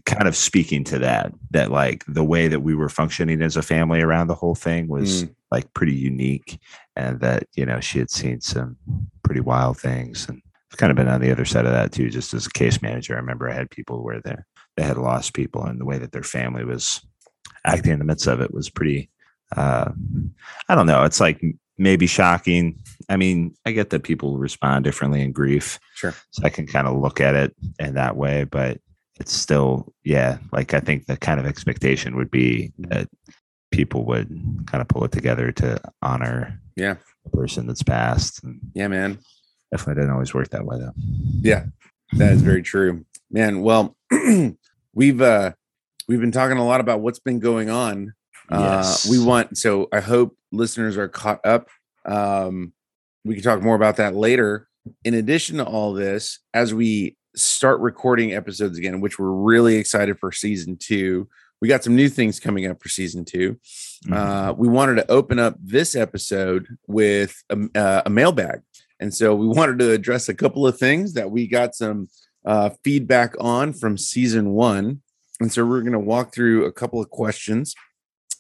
kind 0.07 0.27
of 0.27 0.35
speaking 0.35 0.83
to 0.83 0.99
that, 0.99 1.33
that 1.53 1.71
like 1.71 2.05
the 2.09 2.25
way 2.25 2.49
that 2.49 2.61
we 2.61 2.75
were 2.75 2.89
functioning 2.89 3.41
as 3.41 3.57
a 3.57 3.63
family 3.63 4.01
around 4.01 4.27
the 4.27 4.35
whole 4.35 4.57
thing 4.57 4.89
was 4.89 5.25
like 5.53 5.73
pretty 5.73 5.95
unique, 5.95 6.59
and 6.97 7.21
that, 7.21 7.45
you 7.55 7.65
know, 7.65 7.79
she 7.79 8.01
had 8.01 8.11
seen 8.11 8.41
some 8.41 8.77
pretty 9.23 9.41
wild 9.41 9.79
things. 9.79 10.29
And 10.29 10.43
I've 10.73 10.79
kind 10.79 10.91
of 10.91 10.97
been 10.97 11.07
on 11.07 11.21
the 11.21 11.31
other 11.31 11.45
side 11.45 11.65
of 11.65 11.71
that 11.71 11.93
too, 11.93 12.11
just 12.11 12.35
as 12.35 12.47
a 12.47 12.51
case 12.51 12.83
manager. 12.83 13.15
I 13.15 13.19
remember 13.19 13.49
I 13.49 13.55
had 13.55 13.71
people 13.71 14.03
where 14.03 14.21
they 14.21 14.35
they 14.77 14.83
had 14.83 14.99
lost 14.99 15.33
people, 15.33 15.65
and 15.65 15.81
the 15.81 15.85
way 15.85 15.99
that 15.99 16.11
their 16.11 16.25
family 16.25 16.65
was 16.65 17.01
acting 17.65 17.93
in 17.93 18.01
the 18.01 18.05
midst 18.05 18.27
of 18.27 18.41
it 18.41 18.53
was 18.53 18.69
pretty 18.69 19.11
uh, 19.57 19.91
I 20.69 20.75
don't 20.75 20.87
know. 20.87 21.05
It's 21.05 21.21
like 21.21 21.43
maybe 21.79 22.07
shocking. 22.07 22.79
I 23.09 23.17
mean, 23.17 23.55
I 23.65 23.73
get 23.73 23.91
that 23.91 24.03
people 24.03 24.37
respond 24.39 24.85
differently 24.85 25.23
in 25.23 25.33
grief. 25.33 25.79
Sure. 25.95 26.15
So 26.31 26.43
I 26.45 26.49
can 26.51 26.67
kind 26.67 26.87
of 26.87 26.99
look 26.99 27.21
at 27.21 27.35
it 27.35 27.55
in 27.79 27.95
that 27.95 28.17
way, 28.17 28.45
but 28.45 28.79
it's 29.21 29.33
still, 29.33 29.93
yeah, 30.05 30.39
like 30.53 30.75
I 30.75 30.81
think 30.81 31.07
the 31.07 31.17
kind 31.17 31.41
of 31.41 31.47
expectation 31.47 32.17
would 32.17 32.31
be 32.31 32.73
that 32.79 33.09
people 33.71 34.05
would 34.07 34.29
kind 34.67 34.81
of 34.81 34.89
pull 34.89 35.05
it 35.05 35.13
together 35.13 35.53
to 35.53 35.81
honor 36.03 36.61
Yeah. 36.77 36.97
the 37.25 37.31
person 37.31 37.67
that's 37.67 37.83
passed. 37.83 38.43
And 38.45 38.61
yeah 38.75 38.89
man 38.89 39.19
definitely 39.71 40.01
didn't 40.03 40.13
always 40.15 40.33
work 40.33 40.49
that 40.51 40.65
way 40.65 40.79
though. 40.79 40.93
yeah 41.43 41.65
that 42.13 42.33
is 42.33 42.41
very 42.41 42.63
true 42.63 43.05
man 43.31 43.61
well 43.61 43.95
we've 44.95 45.21
uh 45.21 45.53
we've 46.09 46.21
been 46.21 46.33
talking 46.33 46.57
a 46.57 46.65
lot 46.67 46.81
about 46.81 47.01
what's 47.01 47.19
been 47.19 47.39
going 47.39 47.69
on 47.69 48.15
Yes. 48.51 49.07
uh 49.07 49.11
we 49.11 49.23
want 49.25 49.59
so 49.59 49.89
i 49.93 50.01
hope 50.01 50.37
listeners 50.53 50.97
are 50.97 51.09
caught 51.09 51.45
up 51.45 51.69
um 52.07 52.73
we 53.25 53.35
can 53.35 53.43
talk 53.45 53.63
more 53.63 53.77
about 53.77 53.97
that 53.97 54.15
later 54.15 54.69
in 55.05 55.15
addition 55.15 55.59
to 55.59 55.65
all 55.65 55.93
this 55.93 56.39
as 56.55 56.73
we 56.73 57.17
start 57.37 57.81
recording 57.81 58.33
episodes 58.33 58.79
again 58.79 59.01
which 59.01 59.19
we're 59.19 59.31
really 59.31 59.77
excited 59.77 60.19
for 60.19 60.33
season 60.33 60.77
two 60.77 61.29
we 61.61 61.69
got 61.69 61.83
some 61.85 61.95
new 61.97 62.09
things 62.09 62.41
coming 62.41 62.67
up 62.67 62.83
for 62.83 62.89
season 62.89 63.25
two 63.25 63.57
Mhm. 64.07 64.15
uh, 64.17 64.53
we 64.57 64.69
wanted 64.69 64.95
to 64.95 65.11
open 65.11 65.39
up 65.41 65.57
this 65.61 65.97
episode 65.97 66.69
with 66.87 67.43
a, 67.51 67.59
uh, 67.75 68.03
a 68.07 68.11
mailbag. 68.11 68.61
And 69.01 69.13
so 69.13 69.35
we 69.35 69.49
wanted 69.49 69.81
to 69.81 69.91
address 69.91 70.29
a 70.29 70.35
couple 70.35 70.69
of 70.69 70.79
things 70.79 71.15
that 71.15 71.33
we 71.33 71.49
got 71.49 71.75
some 71.75 72.09
uh, 72.45 72.71
feedback 72.85 73.35
on 73.41 73.73
from 73.73 73.99
season 73.99 74.51
one. 74.51 75.03
And 75.41 75.53
so 75.53 75.67
we're 75.67 75.81
going 75.81 75.95
to 75.95 75.99
walk 75.99 76.33
through 76.33 76.65
a 76.67 76.71
couple 76.73 77.01
of 77.01 77.11
questions. 77.11 77.75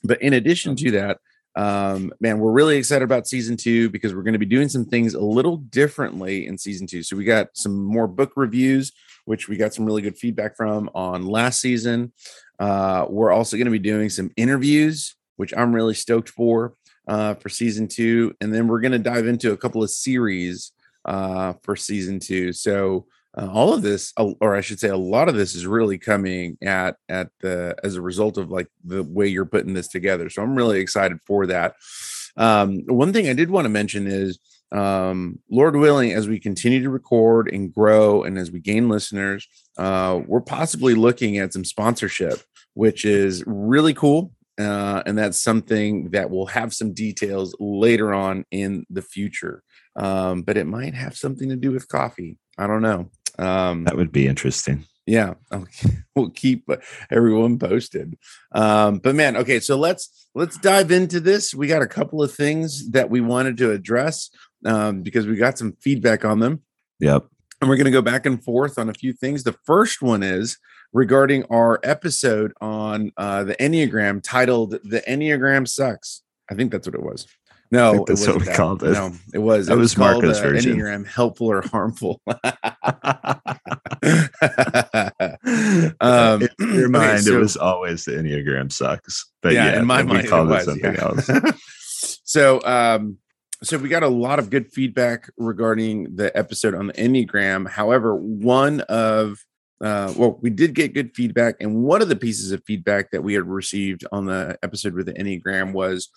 But 0.05 0.23
in 0.23 0.33
addition 0.35 0.77
to 0.77 0.91
that, 0.93 1.19
um, 1.57 2.13
man, 2.21 2.39
we're 2.39 2.53
really 2.53 2.77
excited 2.77 3.05
about 3.05 3.27
season 3.27 3.57
two 3.57 3.91
because 3.91 4.15
we're 4.15 4.23
going 4.23 4.35
to 4.35 4.39
be 4.39 4.47
doing 4.47 4.69
some 4.69 4.85
things 4.85 5.15
a 5.15 5.21
little 5.21 5.57
differently 5.57 6.47
in 6.47 6.57
season 6.57 6.87
two. 6.87 7.03
So 7.03 7.17
we 7.17 7.25
got 7.25 7.49
some 7.55 7.85
more 7.85 8.07
book 8.07 8.33
reviews, 8.37 8.93
which 9.25 9.49
we 9.49 9.57
got 9.57 9.75
some 9.75 9.85
really 9.85 10.03
good 10.03 10.17
feedback 10.17 10.57
from 10.57 10.89
on 10.95 11.27
last 11.27 11.61
season. 11.61 12.13
Uh, 12.61 13.07
we're 13.09 13.33
also 13.33 13.57
going 13.57 13.65
to 13.67 13.73
be 13.73 13.79
doing 13.79 14.09
some 14.09 14.31
interviews, 14.37 15.17
which 15.37 15.53
I'm 15.57 15.75
really 15.75 15.95
stoked 15.95 16.29
for 16.29 16.75
uh, 17.09 17.35
for 17.35 17.49
season 17.49 17.89
two, 17.89 18.35
and 18.41 18.55
then 18.55 18.69
we're 18.69 18.81
going 18.81 18.93
to 18.93 18.99
dive 18.99 19.27
into 19.27 19.53
a 19.53 19.57
couple 19.57 19.83
of 19.83 19.91
series 19.91 20.73
uh, 21.07 21.55
for 21.63 21.75
season 21.75 22.21
two. 22.21 22.53
So 22.53 23.07
uh, 23.39 23.49
all 23.53 23.73
of 23.73 23.83
this 23.83 24.13
or 24.17 24.57
i 24.57 24.61
should 24.61 24.81
say 24.81 24.89
a 24.89 24.97
lot 24.97 25.29
of 25.29 25.35
this 25.35 25.55
is 25.55 25.67
really 25.67 25.99
coming 25.99 26.57
at 26.63 26.97
at 27.09 27.29
the 27.41 27.77
as 27.85 27.97
a 27.97 28.03
result 28.03 28.37
of 28.37 28.51
like 28.51 28.69
the 28.85 29.03
way 29.05 29.27
you're 29.27 29.45
putting 29.47 29.75
this 29.75 29.89
together 29.89 30.29
so 30.29 30.43
i'm 30.43 30.57
really 30.57 30.81
excited 30.81 31.19
for 31.27 31.47
that. 31.47 31.75
Um, 32.37 32.81
one 32.87 33.13
thing 33.13 33.29
i 33.29 33.33
did 33.33 33.51
want 33.51 33.65
to 33.65 33.71
mention 33.71 34.07
is 34.07 34.39
um, 34.71 35.39
lord 35.51 35.77
willing 35.77 36.13
as 36.13 36.29
we 36.29 36.39
continue 36.39 36.83
to 36.83 36.91
record 36.91 37.49
and 37.53 37.73
grow 37.73 38.23
and 38.23 38.39
as 38.39 38.51
we 38.51 38.61
gain 38.61 38.89
listeners 38.89 39.47
uh, 39.77 40.21
we're 40.27 40.41
possibly 40.41 40.95
looking 40.95 41.39
at 41.39 41.53
some 41.53 41.65
sponsorship 41.65 42.41
which 42.75 43.05
is 43.05 43.43
really 43.47 43.95
cool 43.95 44.33
uh, 44.59 45.03
and 45.07 45.17
that's 45.17 45.41
something 45.41 46.11
that 46.11 46.31
will 46.31 46.47
have 46.47 46.75
some 46.75 46.93
details 46.93 47.55
later 47.61 48.13
on 48.13 48.45
in 48.51 48.85
the 48.91 49.03
future. 49.03 49.63
Um, 49.95 50.43
but 50.43 50.57
it 50.57 50.67
might 50.67 50.95
have 50.95 51.17
something 51.17 51.49
to 51.49 51.55
do 51.55 51.71
with 51.71 51.87
coffee. 51.87 52.39
I 52.59 52.67
don't 52.67 52.83
know 52.83 53.09
um, 53.39 53.85
that 53.85 53.97
would 53.97 54.13
be 54.13 54.27
interesting. 54.27 54.85
Yeah, 55.07 55.35
we'll 56.17 56.31
keep 56.31 56.69
everyone 57.11 57.59
posted. 57.59 58.19
Um, 58.53 58.99
but 58.99 59.15
man, 59.15 59.37
okay, 59.39 59.59
so 59.59 59.77
let's 59.77 60.29
let's 60.35 60.59
dive 60.59 60.93
into 60.93 61.19
this. 61.19 61.55
We 61.55 61.67
got 61.67 61.83
a 61.83 61.87
couple 61.87 62.23
of 62.23 62.35
things 62.35 62.91
that 62.91 63.09
we 63.09 63.21
wanted 63.21 63.57
to 63.59 63.71
address 63.71 64.29
um, 64.67 65.03
because 65.03 65.27
we 65.27 65.37
got 65.37 65.57
some 65.57 65.73
feedback 65.81 66.25
on 66.25 66.41
them. 66.41 66.63
Yep. 67.01 67.27
And 67.61 67.71
we're 67.71 67.77
going 67.77 67.87
to 67.87 67.91
go 67.91 68.03
back 68.03 68.27
and 68.27 68.43
forth 68.43 68.79
on 68.79 68.89
a 68.89 68.95
few 68.95 69.13
things. 69.13 69.43
The 69.43 69.57
first 69.65 70.03
one 70.03 70.23
is 70.23 70.59
regarding 70.93 71.45
our 71.45 71.81
episode 71.83 72.53
on 72.61 73.11
uh, 73.17 73.45
the 73.45 73.57
Enneagram 73.57 74.23
titled 74.23 74.73
"The 74.85 75.03
Enneagram 75.09 75.67
Sucks." 75.67 76.23
I 76.51 76.55
think 76.55 76.71
that's 76.71 76.87
what 76.87 76.95
it 76.95 77.03
was. 77.03 77.27
No, 77.71 78.05
that's 78.07 78.27
what 78.27 78.39
we 78.39 78.45
that. 78.45 78.57
called 78.57 78.83
it. 78.83 78.93
No, 78.93 79.13
it 79.35 79.39
was. 79.39 79.67
That 79.67 79.75
it 79.75 79.77
was, 79.77 79.97
was 79.97 79.99
Marco's 79.99 80.41
called, 80.41 80.47
uh, 80.47 80.53
version. 80.53 80.79
Enneagram, 80.79 81.07
helpful 81.07 81.49
or 81.49 81.63
harmful. 81.63 82.21
um, 86.01 86.43
in 86.43 86.49
your 86.75 86.89
mind, 86.89 87.11
okay, 87.11 87.19
so, 87.19 87.37
it 87.37 87.41
was 87.41 87.57
always 87.57 88.05
the 88.05 88.13
Enneagram 88.13 88.73
sucks. 88.73 89.31
But 89.43 89.55
yeah, 89.55 89.73
yeah 89.73 89.81
in 89.81 89.87
my 89.87 90.03
mind, 90.03 90.23
we 90.23 90.29
called 90.29 90.49
it, 90.49 90.53
was, 90.53 90.63
it 90.63 90.71
something 90.71 90.95
yeah. 90.95 91.03
else. 91.03 91.31
so, 92.25 92.61
um, 92.65 93.19
so 93.63 93.77
we 93.77 93.89
got 93.89 94.03
a 94.03 94.09
lot 94.09 94.39
of 94.39 94.51
good 94.51 94.73
feedback 94.73 95.31
regarding 95.37 96.17
the 96.17 96.35
episode 96.37 96.75
on 96.75 96.87
the 96.87 96.93
Enneagram. 96.95 97.69
However, 97.69 98.15
one 98.15 98.81
of 98.83 99.45
uh, 99.81 100.13
well, 100.17 100.39
we 100.43 100.51
did 100.51 100.75
get 100.75 100.93
good 100.93 101.15
feedback, 101.15 101.55
and 101.61 101.83
one 101.83 102.03
of 102.03 102.09
the 102.09 102.17
pieces 102.17 102.51
of 102.51 102.65
feedback 102.65 103.13
that 103.13 103.23
we 103.23 103.35
had 103.35 103.47
received 103.47 104.05
on 104.11 104.27
the 104.27 104.59
episode 104.63 104.95
with 104.95 105.07
the 105.07 105.13
Enneagram 105.13 105.73
was 105.73 106.09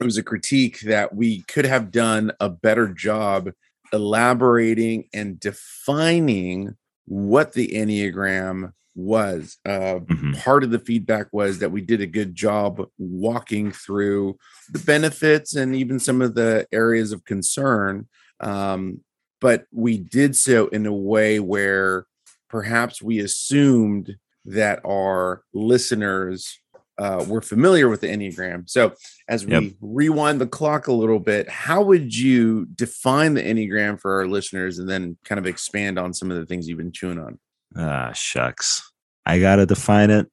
it 0.00 0.04
was 0.04 0.16
a 0.16 0.22
critique 0.22 0.80
that 0.80 1.14
we 1.14 1.42
could 1.42 1.64
have 1.64 1.90
done 1.90 2.32
a 2.40 2.48
better 2.48 2.88
job 2.88 3.50
elaborating 3.92 5.08
and 5.12 5.38
defining 5.38 6.76
what 7.06 7.52
the 7.52 7.68
Enneagram 7.68 8.72
was. 8.94 9.58
Uh, 9.64 10.00
mm-hmm. 10.00 10.32
Part 10.32 10.64
of 10.64 10.70
the 10.70 10.78
feedback 10.78 11.28
was 11.32 11.58
that 11.58 11.70
we 11.70 11.80
did 11.80 12.00
a 12.00 12.06
good 12.06 12.34
job 12.34 12.86
walking 12.98 13.72
through 13.72 14.38
the 14.70 14.78
benefits 14.80 15.54
and 15.54 15.74
even 15.74 15.98
some 15.98 16.20
of 16.20 16.34
the 16.34 16.66
areas 16.72 17.12
of 17.12 17.24
concern. 17.24 18.08
Um, 18.40 19.00
but 19.40 19.66
we 19.72 19.98
did 19.98 20.36
so 20.36 20.68
in 20.68 20.86
a 20.86 20.92
way 20.92 21.40
where 21.40 22.06
perhaps 22.48 23.02
we 23.02 23.18
assumed 23.18 24.16
that 24.44 24.80
our 24.84 25.42
listeners 25.52 26.60
uh, 26.98 27.24
we're 27.26 27.40
familiar 27.40 27.88
with 27.88 28.00
the 28.00 28.08
Enneagram. 28.08 28.68
So, 28.68 28.92
as 29.28 29.46
we 29.46 29.52
yep. 29.52 29.72
rewind 29.80 30.40
the 30.40 30.46
clock 30.46 30.86
a 30.86 30.92
little 30.92 31.18
bit, 31.18 31.48
how 31.48 31.82
would 31.82 32.14
you 32.16 32.66
define 32.74 33.34
the 33.34 33.42
Enneagram 33.42 33.98
for 33.98 34.18
our 34.18 34.26
listeners 34.26 34.78
and 34.78 34.88
then 34.88 35.16
kind 35.24 35.38
of 35.38 35.46
expand 35.46 35.98
on 35.98 36.12
some 36.12 36.30
of 36.30 36.36
the 36.36 36.46
things 36.46 36.68
you've 36.68 36.78
been 36.78 36.92
chewing 36.92 37.18
on? 37.18 37.38
Ah, 37.76 38.12
shucks. 38.12 38.92
I 39.24 39.38
got 39.38 39.56
to 39.56 39.66
define 39.66 40.10
it. 40.10 40.28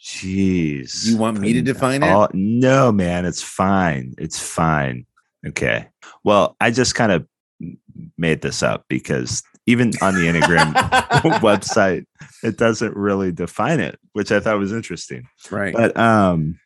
Jeez. 0.00 1.06
You 1.06 1.16
want 1.16 1.38
me 1.38 1.52
to 1.52 1.62
define 1.62 2.02
it? 2.02 2.30
No, 2.34 2.90
man. 2.90 3.24
It's 3.24 3.42
fine. 3.42 4.14
It's 4.18 4.38
fine. 4.38 5.06
Okay. 5.46 5.88
Well, 6.24 6.56
I 6.60 6.72
just 6.72 6.94
kind 6.94 7.12
of 7.12 7.26
made 8.18 8.42
this 8.42 8.62
up 8.62 8.84
because 8.88 9.42
even 9.66 9.92
on 10.00 10.14
the 10.14 10.26
Enneagram 10.26 10.72
website, 11.40 12.04
it 12.42 12.56
doesn't 12.56 12.96
really 12.96 13.32
define 13.32 13.80
it, 13.80 13.98
which 14.12 14.32
I 14.32 14.40
thought 14.40 14.58
was 14.58 14.72
interesting. 14.72 15.24
Right. 15.50 15.74
But 15.74 15.96
um, 15.96 16.58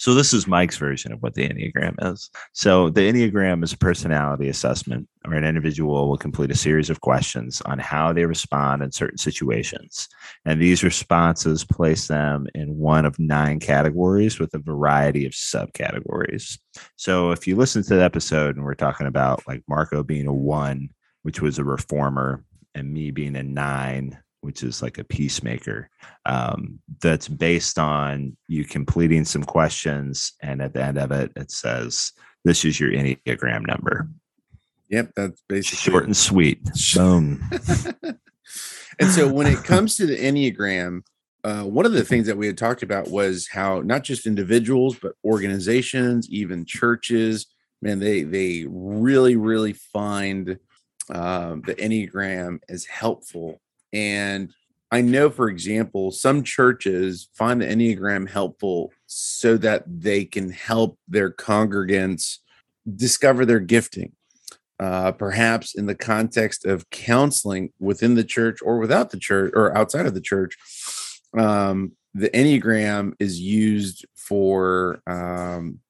so 0.00 0.14
this 0.14 0.32
is 0.32 0.46
Mike's 0.46 0.78
version 0.78 1.12
of 1.12 1.22
what 1.22 1.34
the 1.34 1.46
Enneagram 1.46 1.94
is. 2.10 2.30
So 2.54 2.88
the 2.88 3.02
Enneagram 3.02 3.62
is 3.62 3.74
a 3.74 3.76
personality 3.76 4.48
assessment 4.48 5.06
where 5.26 5.36
an 5.36 5.44
individual 5.44 6.08
will 6.08 6.16
complete 6.16 6.50
a 6.50 6.56
series 6.56 6.88
of 6.88 7.02
questions 7.02 7.60
on 7.66 7.78
how 7.78 8.10
they 8.10 8.24
respond 8.24 8.82
in 8.82 8.92
certain 8.92 9.18
situations. 9.18 10.08
And 10.46 10.58
these 10.58 10.82
responses 10.82 11.64
place 11.64 12.08
them 12.08 12.46
in 12.54 12.78
one 12.78 13.04
of 13.04 13.18
nine 13.18 13.60
categories 13.60 14.38
with 14.38 14.54
a 14.54 14.58
variety 14.58 15.26
of 15.26 15.32
subcategories. 15.32 16.58
So 16.96 17.32
if 17.32 17.46
you 17.46 17.56
listen 17.56 17.82
to 17.82 17.96
the 17.96 18.02
episode 18.02 18.56
and 18.56 18.64
we're 18.64 18.72
talking 18.72 19.06
about 19.06 19.46
like 19.46 19.62
Marco 19.68 20.02
being 20.02 20.26
a 20.26 20.32
one, 20.32 20.88
which 21.22 21.40
was 21.40 21.58
a 21.58 21.64
reformer, 21.64 22.44
and 22.74 22.92
me 22.92 23.10
being 23.10 23.36
a 23.36 23.42
nine, 23.42 24.18
which 24.40 24.62
is 24.62 24.82
like 24.82 24.98
a 24.98 25.04
peacemaker. 25.04 25.88
Um, 26.26 26.80
that's 27.00 27.28
based 27.28 27.78
on 27.78 28.36
you 28.48 28.64
completing 28.64 29.24
some 29.24 29.44
questions, 29.44 30.32
and 30.42 30.62
at 30.62 30.74
the 30.74 30.82
end 30.82 30.98
of 30.98 31.10
it, 31.12 31.32
it 31.36 31.50
says, 31.50 32.12
"This 32.44 32.64
is 32.64 32.80
your 32.80 32.90
enneagram 32.90 33.66
number." 33.66 34.08
Yep, 34.88 35.12
that's 35.14 35.42
basically 35.48 35.92
short 35.92 36.04
and 36.04 36.16
sweet. 36.16 36.60
Boom. 36.94 37.48
and 38.98 39.10
so, 39.10 39.32
when 39.32 39.46
it 39.46 39.62
comes 39.62 39.96
to 39.96 40.06
the 40.06 40.16
enneagram, 40.16 41.02
uh, 41.44 41.62
one 41.62 41.86
of 41.86 41.92
the 41.92 42.04
things 42.04 42.26
that 42.26 42.36
we 42.36 42.46
had 42.46 42.58
talked 42.58 42.82
about 42.82 43.08
was 43.08 43.48
how 43.48 43.80
not 43.80 44.04
just 44.04 44.26
individuals, 44.26 44.98
but 45.00 45.12
organizations, 45.24 46.28
even 46.28 46.64
churches, 46.66 47.46
man, 47.80 47.98
they 47.98 48.22
they 48.22 48.66
really, 48.68 49.36
really 49.36 49.72
find 49.72 50.58
um, 51.10 51.62
the 51.66 51.74
Enneagram 51.74 52.60
is 52.68 52.86
helpful. 52.86 53.60
And 53.92 54.52
I 54.92 55.00
know, 55.02 55.30
for 55.30 55.48
example, 55.48 56.10
some 56.10 56.42
churches 56.42 57.28
find 57.34 57.60
the 57.60 57.66
Enneagram 57.66 58.28
helpful 58.28 58.92
so 59.06 59.56
that 59.58 59.84
they 59.86 60.24
can 60.24 60.50
help 60.50 60.98
their 61.06 61.30
congregants 61.30 62.38
discover 62.96 63.44
their 63.44 63.60
gifting. 63.60 64.12
Uh, 64.80 65.12
perhaps 65.12 65.74
in 65.74 65.84
the 65.84 65.94
context 65.94 66.64
of 66.64 66.88
counseling 66.88 67.70
within 67.78 68.14
the 68.14 68.24
church 68.24 68.60
or 68.62 68.78
without 68.78 69.10
the 69.10 69.18
church 69.18 69.52
or 69.54 69.76
outside 69.76 70.06
of 70.06 70.14
the 70.14 70.20
church, 70.22 70.56
um, 71.36 71.92
the 72.14 72.30
Enneagram 72.30 73.12
is 73.20 73.38
used 73.38 74.06
for 74.16 75.00
um, 75.06 75.80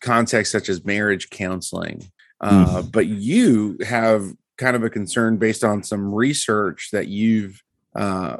contexts 0.00 0.52
such 0.52 0.68
as 0.68 0.84
marriage 0.84 1.30
counseling. 1.30 2.10
Uh, 2.40 2.82
mm. 2.82 2.92
But 2.92 3.06
you 3.06 3.78
have 3.86 4.32
kind 4.58 4.76
of 4.76 4.84
a 4.84 4.90
concern 4.90 5.36
based 5.36 5.64
on 5.64 5.82
some 5.82 6.14
research 6.14 6.90
that 6.92 7.08
you've 7.08 7.62
uh, 7.94 8.36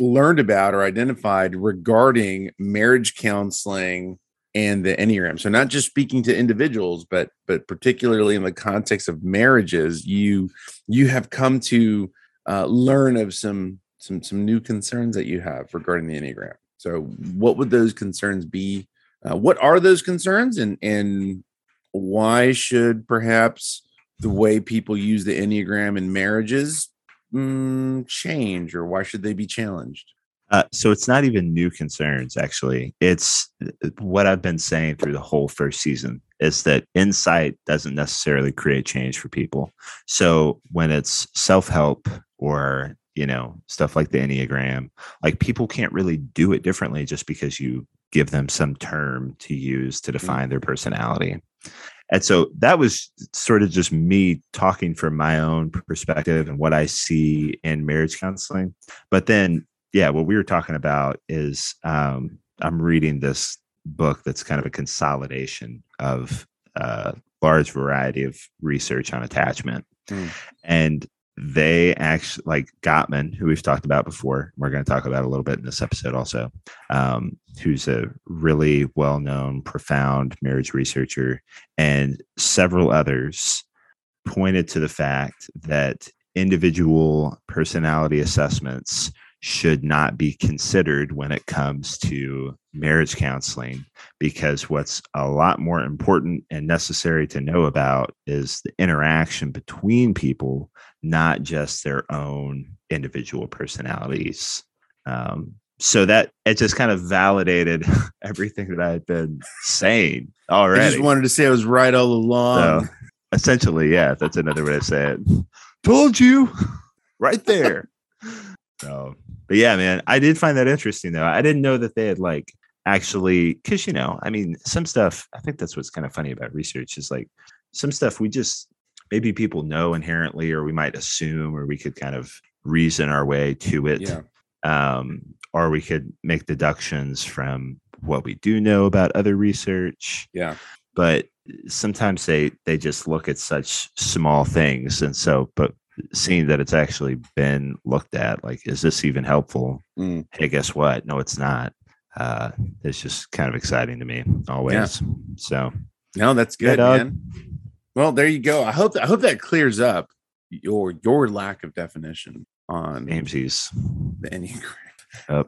learned 0.00 0.40
about 0.40 0.74
or 0.74 0.82
identified 0.82 1.54
regarding 1.54 2.50
marriage 2.58 3.14
counseling 3.14 4.18
and 4.54 4.84
the 4.84 4.96
enneagram. 4.96 5.38
So 5.38 5.48
not 5.48 5.68
just 5.68 5.86
speaking 5.86 6.22
to 6.24 6.36
individuals 6.36 7.04
but 7.04 7.30
but 7.46 7.68
particularly 7.68 8.34
in 8.34 8.42
the 8.42 8.52
context 8.52 9.08
of 9.08 9.22
marriages 9.22 10.06
you 10.06 10.50
you 10.88 11.08
have 11.08 11.30
come 11.30 11.60
to 11.60 12.10
uh, 12.48 12.64
learn 12.66 13.16
of 13.16 13.32
some 13.34 13.78
some 13.98 14.22
some 14.22 14.44
new 14.44 14.60
concerns 14.60 15.14
that 15.14 15.26
you 15.26 15.40
have 15.40 15.72
regarding 15.72 16.08
the 16.08 16.18
enneagram. 16.18 16.54
So 16.78 17.02
what 17.02 17.58
would 17.58 17.70
those 17.70 17.92
concerns 17.92 18.44
be? 18.44 18.88
Uh, 19.24 19.36
what 19.36 19.62
are 19.62 19.78
those 19.78 20.02
concerns 20.02 20.58
and 20.58 20.78
and 20.82 21.44
why 21.92 22.52
should 22.52 23.06
perhaps 23.06 23.82
the 24.20 24.30
way 24.30 24.60
people 24.60 24.96
use 24.96 25.24
the 25.24 25.38
Enneagram 25.38 25.98
in 25.98 26.12
marriages 26.12 26.88
mm, 27.34 28.06
change 28.06 28.74
or 28.74 28.86
why 28.86 29.02
should 29.02 29.22
they 29.22 29.32
be 29.32 29.46
challenged? 29.46 30.06
Uh, 30.50 30.64
so 30.72 30.90
it's 30.90 31.06
not 31.06 31.24
even 31.24 31.54
new 31.54 31.70
concerns, 31.70 32.36
actually. 32.36 32.92
It's 33.00 33.48
what 33.98 34.26
I've 34.26 34.42
been 34.42 34.58
saying 34.58 34.96
through 34.96 35.12
the 35.12 35.20
whole 35.20 35.46
first 35.46 35.80
season 35.80 36.20
is 36.40 36.64
that 36.64 36.84
insight 36.94 37.56
doesn't 37.66 37.94
necessarily 37.94 38.50
create 38.50 38.84
change 38.84 39.18
for 39.18 39.28
people. 39.28 39.70
So 40.06 40.60
when 40.72 40.90
it's 40.90 41.28
self 41.34 41.68
help 41.68 42.08
or 42.38 42.96
you 43.14 43.26
know 43.26 43.60
stuff 43.66 43.96
like 43.96 44.10
the 44.10 44.18
enneagram 44.18 44.88
like 45.20 45.40
people 45.40 45.66
can't 45.66 45.92
really 45.92 46.16
do 46.16 46.52
it 46.52 46.62
differently 46.62 47.04
just 47.04 47.26
because 47.26 47.58
you 47.58 47.84
give 48.12 48.30
them 48.30 48.48
some 48.48 48.76
term 48.76 49.34
to 49.40 49.54
use 49.54 50.00
to 50.00 50.12
define 50.12 50.48
their 50.48 50.60
personality. 50.60 51.40
And 52.12 52.24
so 52.24 52.50
that 52.58 52.78
was 52.78 53.10
sort 53.32 53.62
of 53.62 53.70
just 53.70 53.92
me 53.92 54.42
talking 54.52 54.94
from 54.94 55.16
my 55.16 55.38
own 55.38 55.70
perspective 55.70 56.48
and 56.48 56.58
what 56.58 56.72
I 56.72 56.86
see 56.86 57.60
in 57.62 57.86
marriage 57.86 58.18
counseling. 58.18 58.74
But 59.10 59.26
then, 59.26 59.66
yeah, 59.92 60.10
what 60.10 60.26
we 60.26 60.34
were 60.34 60.44
talking 60.44 60.74
about 60.74 61.20
is 61.28 61.74
um, 61.84 62.38
I'm 62.60 62.82
reading 62.82 63.20
this 63.20 63.58
book 63.86 64.22
that's 64.24 64.42
kind 64.42 64.58
of 64.58 64.66
a 64.66 64.70
consolidation 64.70 65.82
of 65.98 66.46
a 66.76 66.84
uh, 66.84 67.12
large 67.42 67.70
variety 67.70 68.24
of 68.24 68.38
research 68.60 69.12
on 69.12 69.22
attachment. 69.22 69.84
Mm. 70.08 70.30
And 70.64 71.06
they 71.42 71.94
actually 71.94 72.42
like 72.44 72.68
Gottman, 72.82 73.34
who 73.34 73.46
we've 73.46 73.62
talked 73.62 73.86
about 73.86 74.04
before. 74.04 74.52
We're 74.58 74.68
going 74.68 74.84
to 74.84 74.90
talk 74.90 75.06
about 75.06 75.24
a 75.24 75.28
little 75.28 75.42
bit 75.42 75.58
in 75.58 75.64
this 75.64 75.80
episode 75.80 76.14
also, 76.14 76.52
um, 76.90 77.38
who's 77.62 77.88
a 77.88 78.10
really 78.26 78.90
well 78.94 79.20
known, 79.20 79.62
profound 79.62 80.36
marriage 80.42 80.74
researcher, 80.74 81.42
and 81.78 82.22
several 82.36 82.90
others 82.90 83.64
pointed 84.26 84.68
to 84.68 84.80
the 84.80 84.88
fact 84.88 85.50
that 85.62 86.08
individual 86.34 87.38
personality 87.48 88.20
assessments 88.20 89.10
should 89.40 89.82
not 89.82 90.18
be 90.18 90.34
considered 90.34 91.12
when 91.12 91.32
it 91.32 91.46
comes 91.46 91.96
to 91.98 92.54
marriage 92.72 93.16
counseling 93.16 93.84
because 94.18 94.68
what's 94.68 95.02
a 95.14 95.28
lot 95.28 95.58
more 95.58 95.80
important 95.80 96.44
and 96.50 96.66
necessary 96.66 97.26
to 97.26 97.40
know 97.40 97.64
about 97.64 98.14
is 98.26 98.60
the 98.64 98.72
interaction 98.78 99.50
between 99.50 100.14
people 100.14 100.70
not 101.02 101.42
just 101.42 101.82
their 101.82 102.10
own 102.12 102.76
individual 102.90 103.46
personalities. 103.46 104.62
Um, 105.06 105.54
so 105.78 106.04
that 106.04 106.30
it 106.44 106.58
just 106.58 106.76
kind 106.76 106.90
of 106.90 107.00
validated 107.00 107.84
everything 108.22 108.68
that 108.68 108.80
I 108.80 108.90
had 108.90 109.06
been 109.06 109.40
saying 109.62 110.32
already. 110.50 110.84
I 110.84 110.90
just 110.90 111.02
wanted 111.02 111.22
to 111.22 111.28
say 111.30 111.46
I 111.46 111.50
was 111.50 111.64
right 111.64 111.94
all 111.94 112.12
along. 112.12 112.84
So, 112.84 112.92
essentially, 113.32 113.90
yeah, 113.92 114.14
that's 114.14 114.36
another 114.36 114.64
way 114.64 114.74
to 114.74 114.84
say 114.84 115.16
it. 115.16 115.20
Told 115.82 116.20
you 116.20 116.50
right 117.18 117.42
there. 117.46 117.88
so, 118.82 119.14
but 119.50 119.56
yeah, 119.56 119.74
man, 119.74 120.00
I 120.06 120.20
did 120.20 120.38
find 120.38 120.56
that 120.56 120.68
interesting 120.68 121.10
though. 121.10 121.26
I 121.26 121.42
didn't 121.42 121.60
know 121.60 121.76
that 121.76 121.96
they 121.96 122.06
had 122.06 122.20
like 122.20 122.52
actually, 122.86 123.54
because 123.54 123.84
you 123.84 123.92
know, 123.92 124.16
I 124.22 124.30
mean, 124.30 124.54
some 124.64 124.86
stuff. 124.86 125.26
I 125.34 125.40
think 125.40 125.58
that's 125.58 125.76
what's 125.76 125.90
kind 125.90 126.06
of 126.06 126.14
funny 126.14 126.30
about 126.30 126.54
research 126.54 126.96
is 126.96 127.10
like 127.10 127.28
some 127.72 127.90
stuff 127.90 128.20
we 128.20 128.28
just 128.28 128.68
maybe 129.10 129.32
people 129.32 129.64
know 129.64 129.94
inherently, 129.94 130.52
or 130.52 130.62
we 130.62 130.70
might 130.70 130.94
assume, 130.94 131.56
or 131.56 131.66
we 131.66 131.76
could 131.76 131.96
kind 131.96 132.14
of 132.14 132.32
reason 132.62 133.08
our 133.08 133.26
way 133.26 133.54
to 133.54 133.88
it. 133.88 134.02
Yeah. 134.02 134.20
Um, 134.62 135.34
or 135.52 135.68
we 135.68 135.80
could 135.80 136.12
make 136.22 136.46
deductions 136.46 137.24
from 137.24 137.80
what 138.02 138.22
we 138.22 138.36
do 138.36 138.60
know 138.60 138.84
about 138.84 139.10
other 139.16 139.34
research. 139.34 140.28
Yeah. 140.32 140.54
But 140.94 141.26
sometimes 141.66 142.24
they 142.24 142.52
they 142.66 142.78
just 142.78 143.08
look 143.08 143.26
at 143.26 143.38
such 143.38 143.90
small 143.98 144.44
things, 144.44 145.02
and 145.02 145.16
so 145.16 145.50
but 145.56 145.74
seeing 146.12 146.46
that 146.46 146.60
it's 146.60 146.72
actually 146.72 147.18
been 147.36 147.76
looked 147.84 148.14
at, 148.14 148.42
like, 148.44 148.66
is 148.66 148.80
this 148.80 149.04
even 149.04 149.24
helpful? 149.24 149.82
Mm. 149.98 150.26
Hey, 150.32 150.48
guess 150.48 150.74
what? 150.74 151.06
No, 151.06 151.18
it's 151.18 151.38
not. 151.38 151.72
Uh, 152.16 152.50
it's 152.82 153.00
just 153.00 153.30
kind 153.30 153.48
of 153.48 153.54
exciting 153.54 153.98
to 154.00 154.04
me 154.04 154.24
always. 154.48 155.00
Yeah. 155.00 155.08
So 155.36 155.72
no, 156.16 156.34
that's 156.34 156.56
good, 156.56 156.78
yeah, 156.78 156.96
man. 156.96 157.20
Well, 157.94 158.12
there 158.12 158.26
you 158.26 158.40
go. 158.40 158.64
I 158.64 158.72
hope 158.72 158.96
I 158.96 159.06
hope 159.06 159.20
that 159.20 159.40
clears 159.40 159.80
up 159.80 160.10
your 160.48 160.94
your 161.04 161.28
lack 161.28 161.62
of 161.62 161.74
definition 161.74 162.46
on 162.68 163.06
AMC's 163.06 163.70
the 164.20 164.30
Enneagram. 164.30 164.62
Yep. 165.28 165.46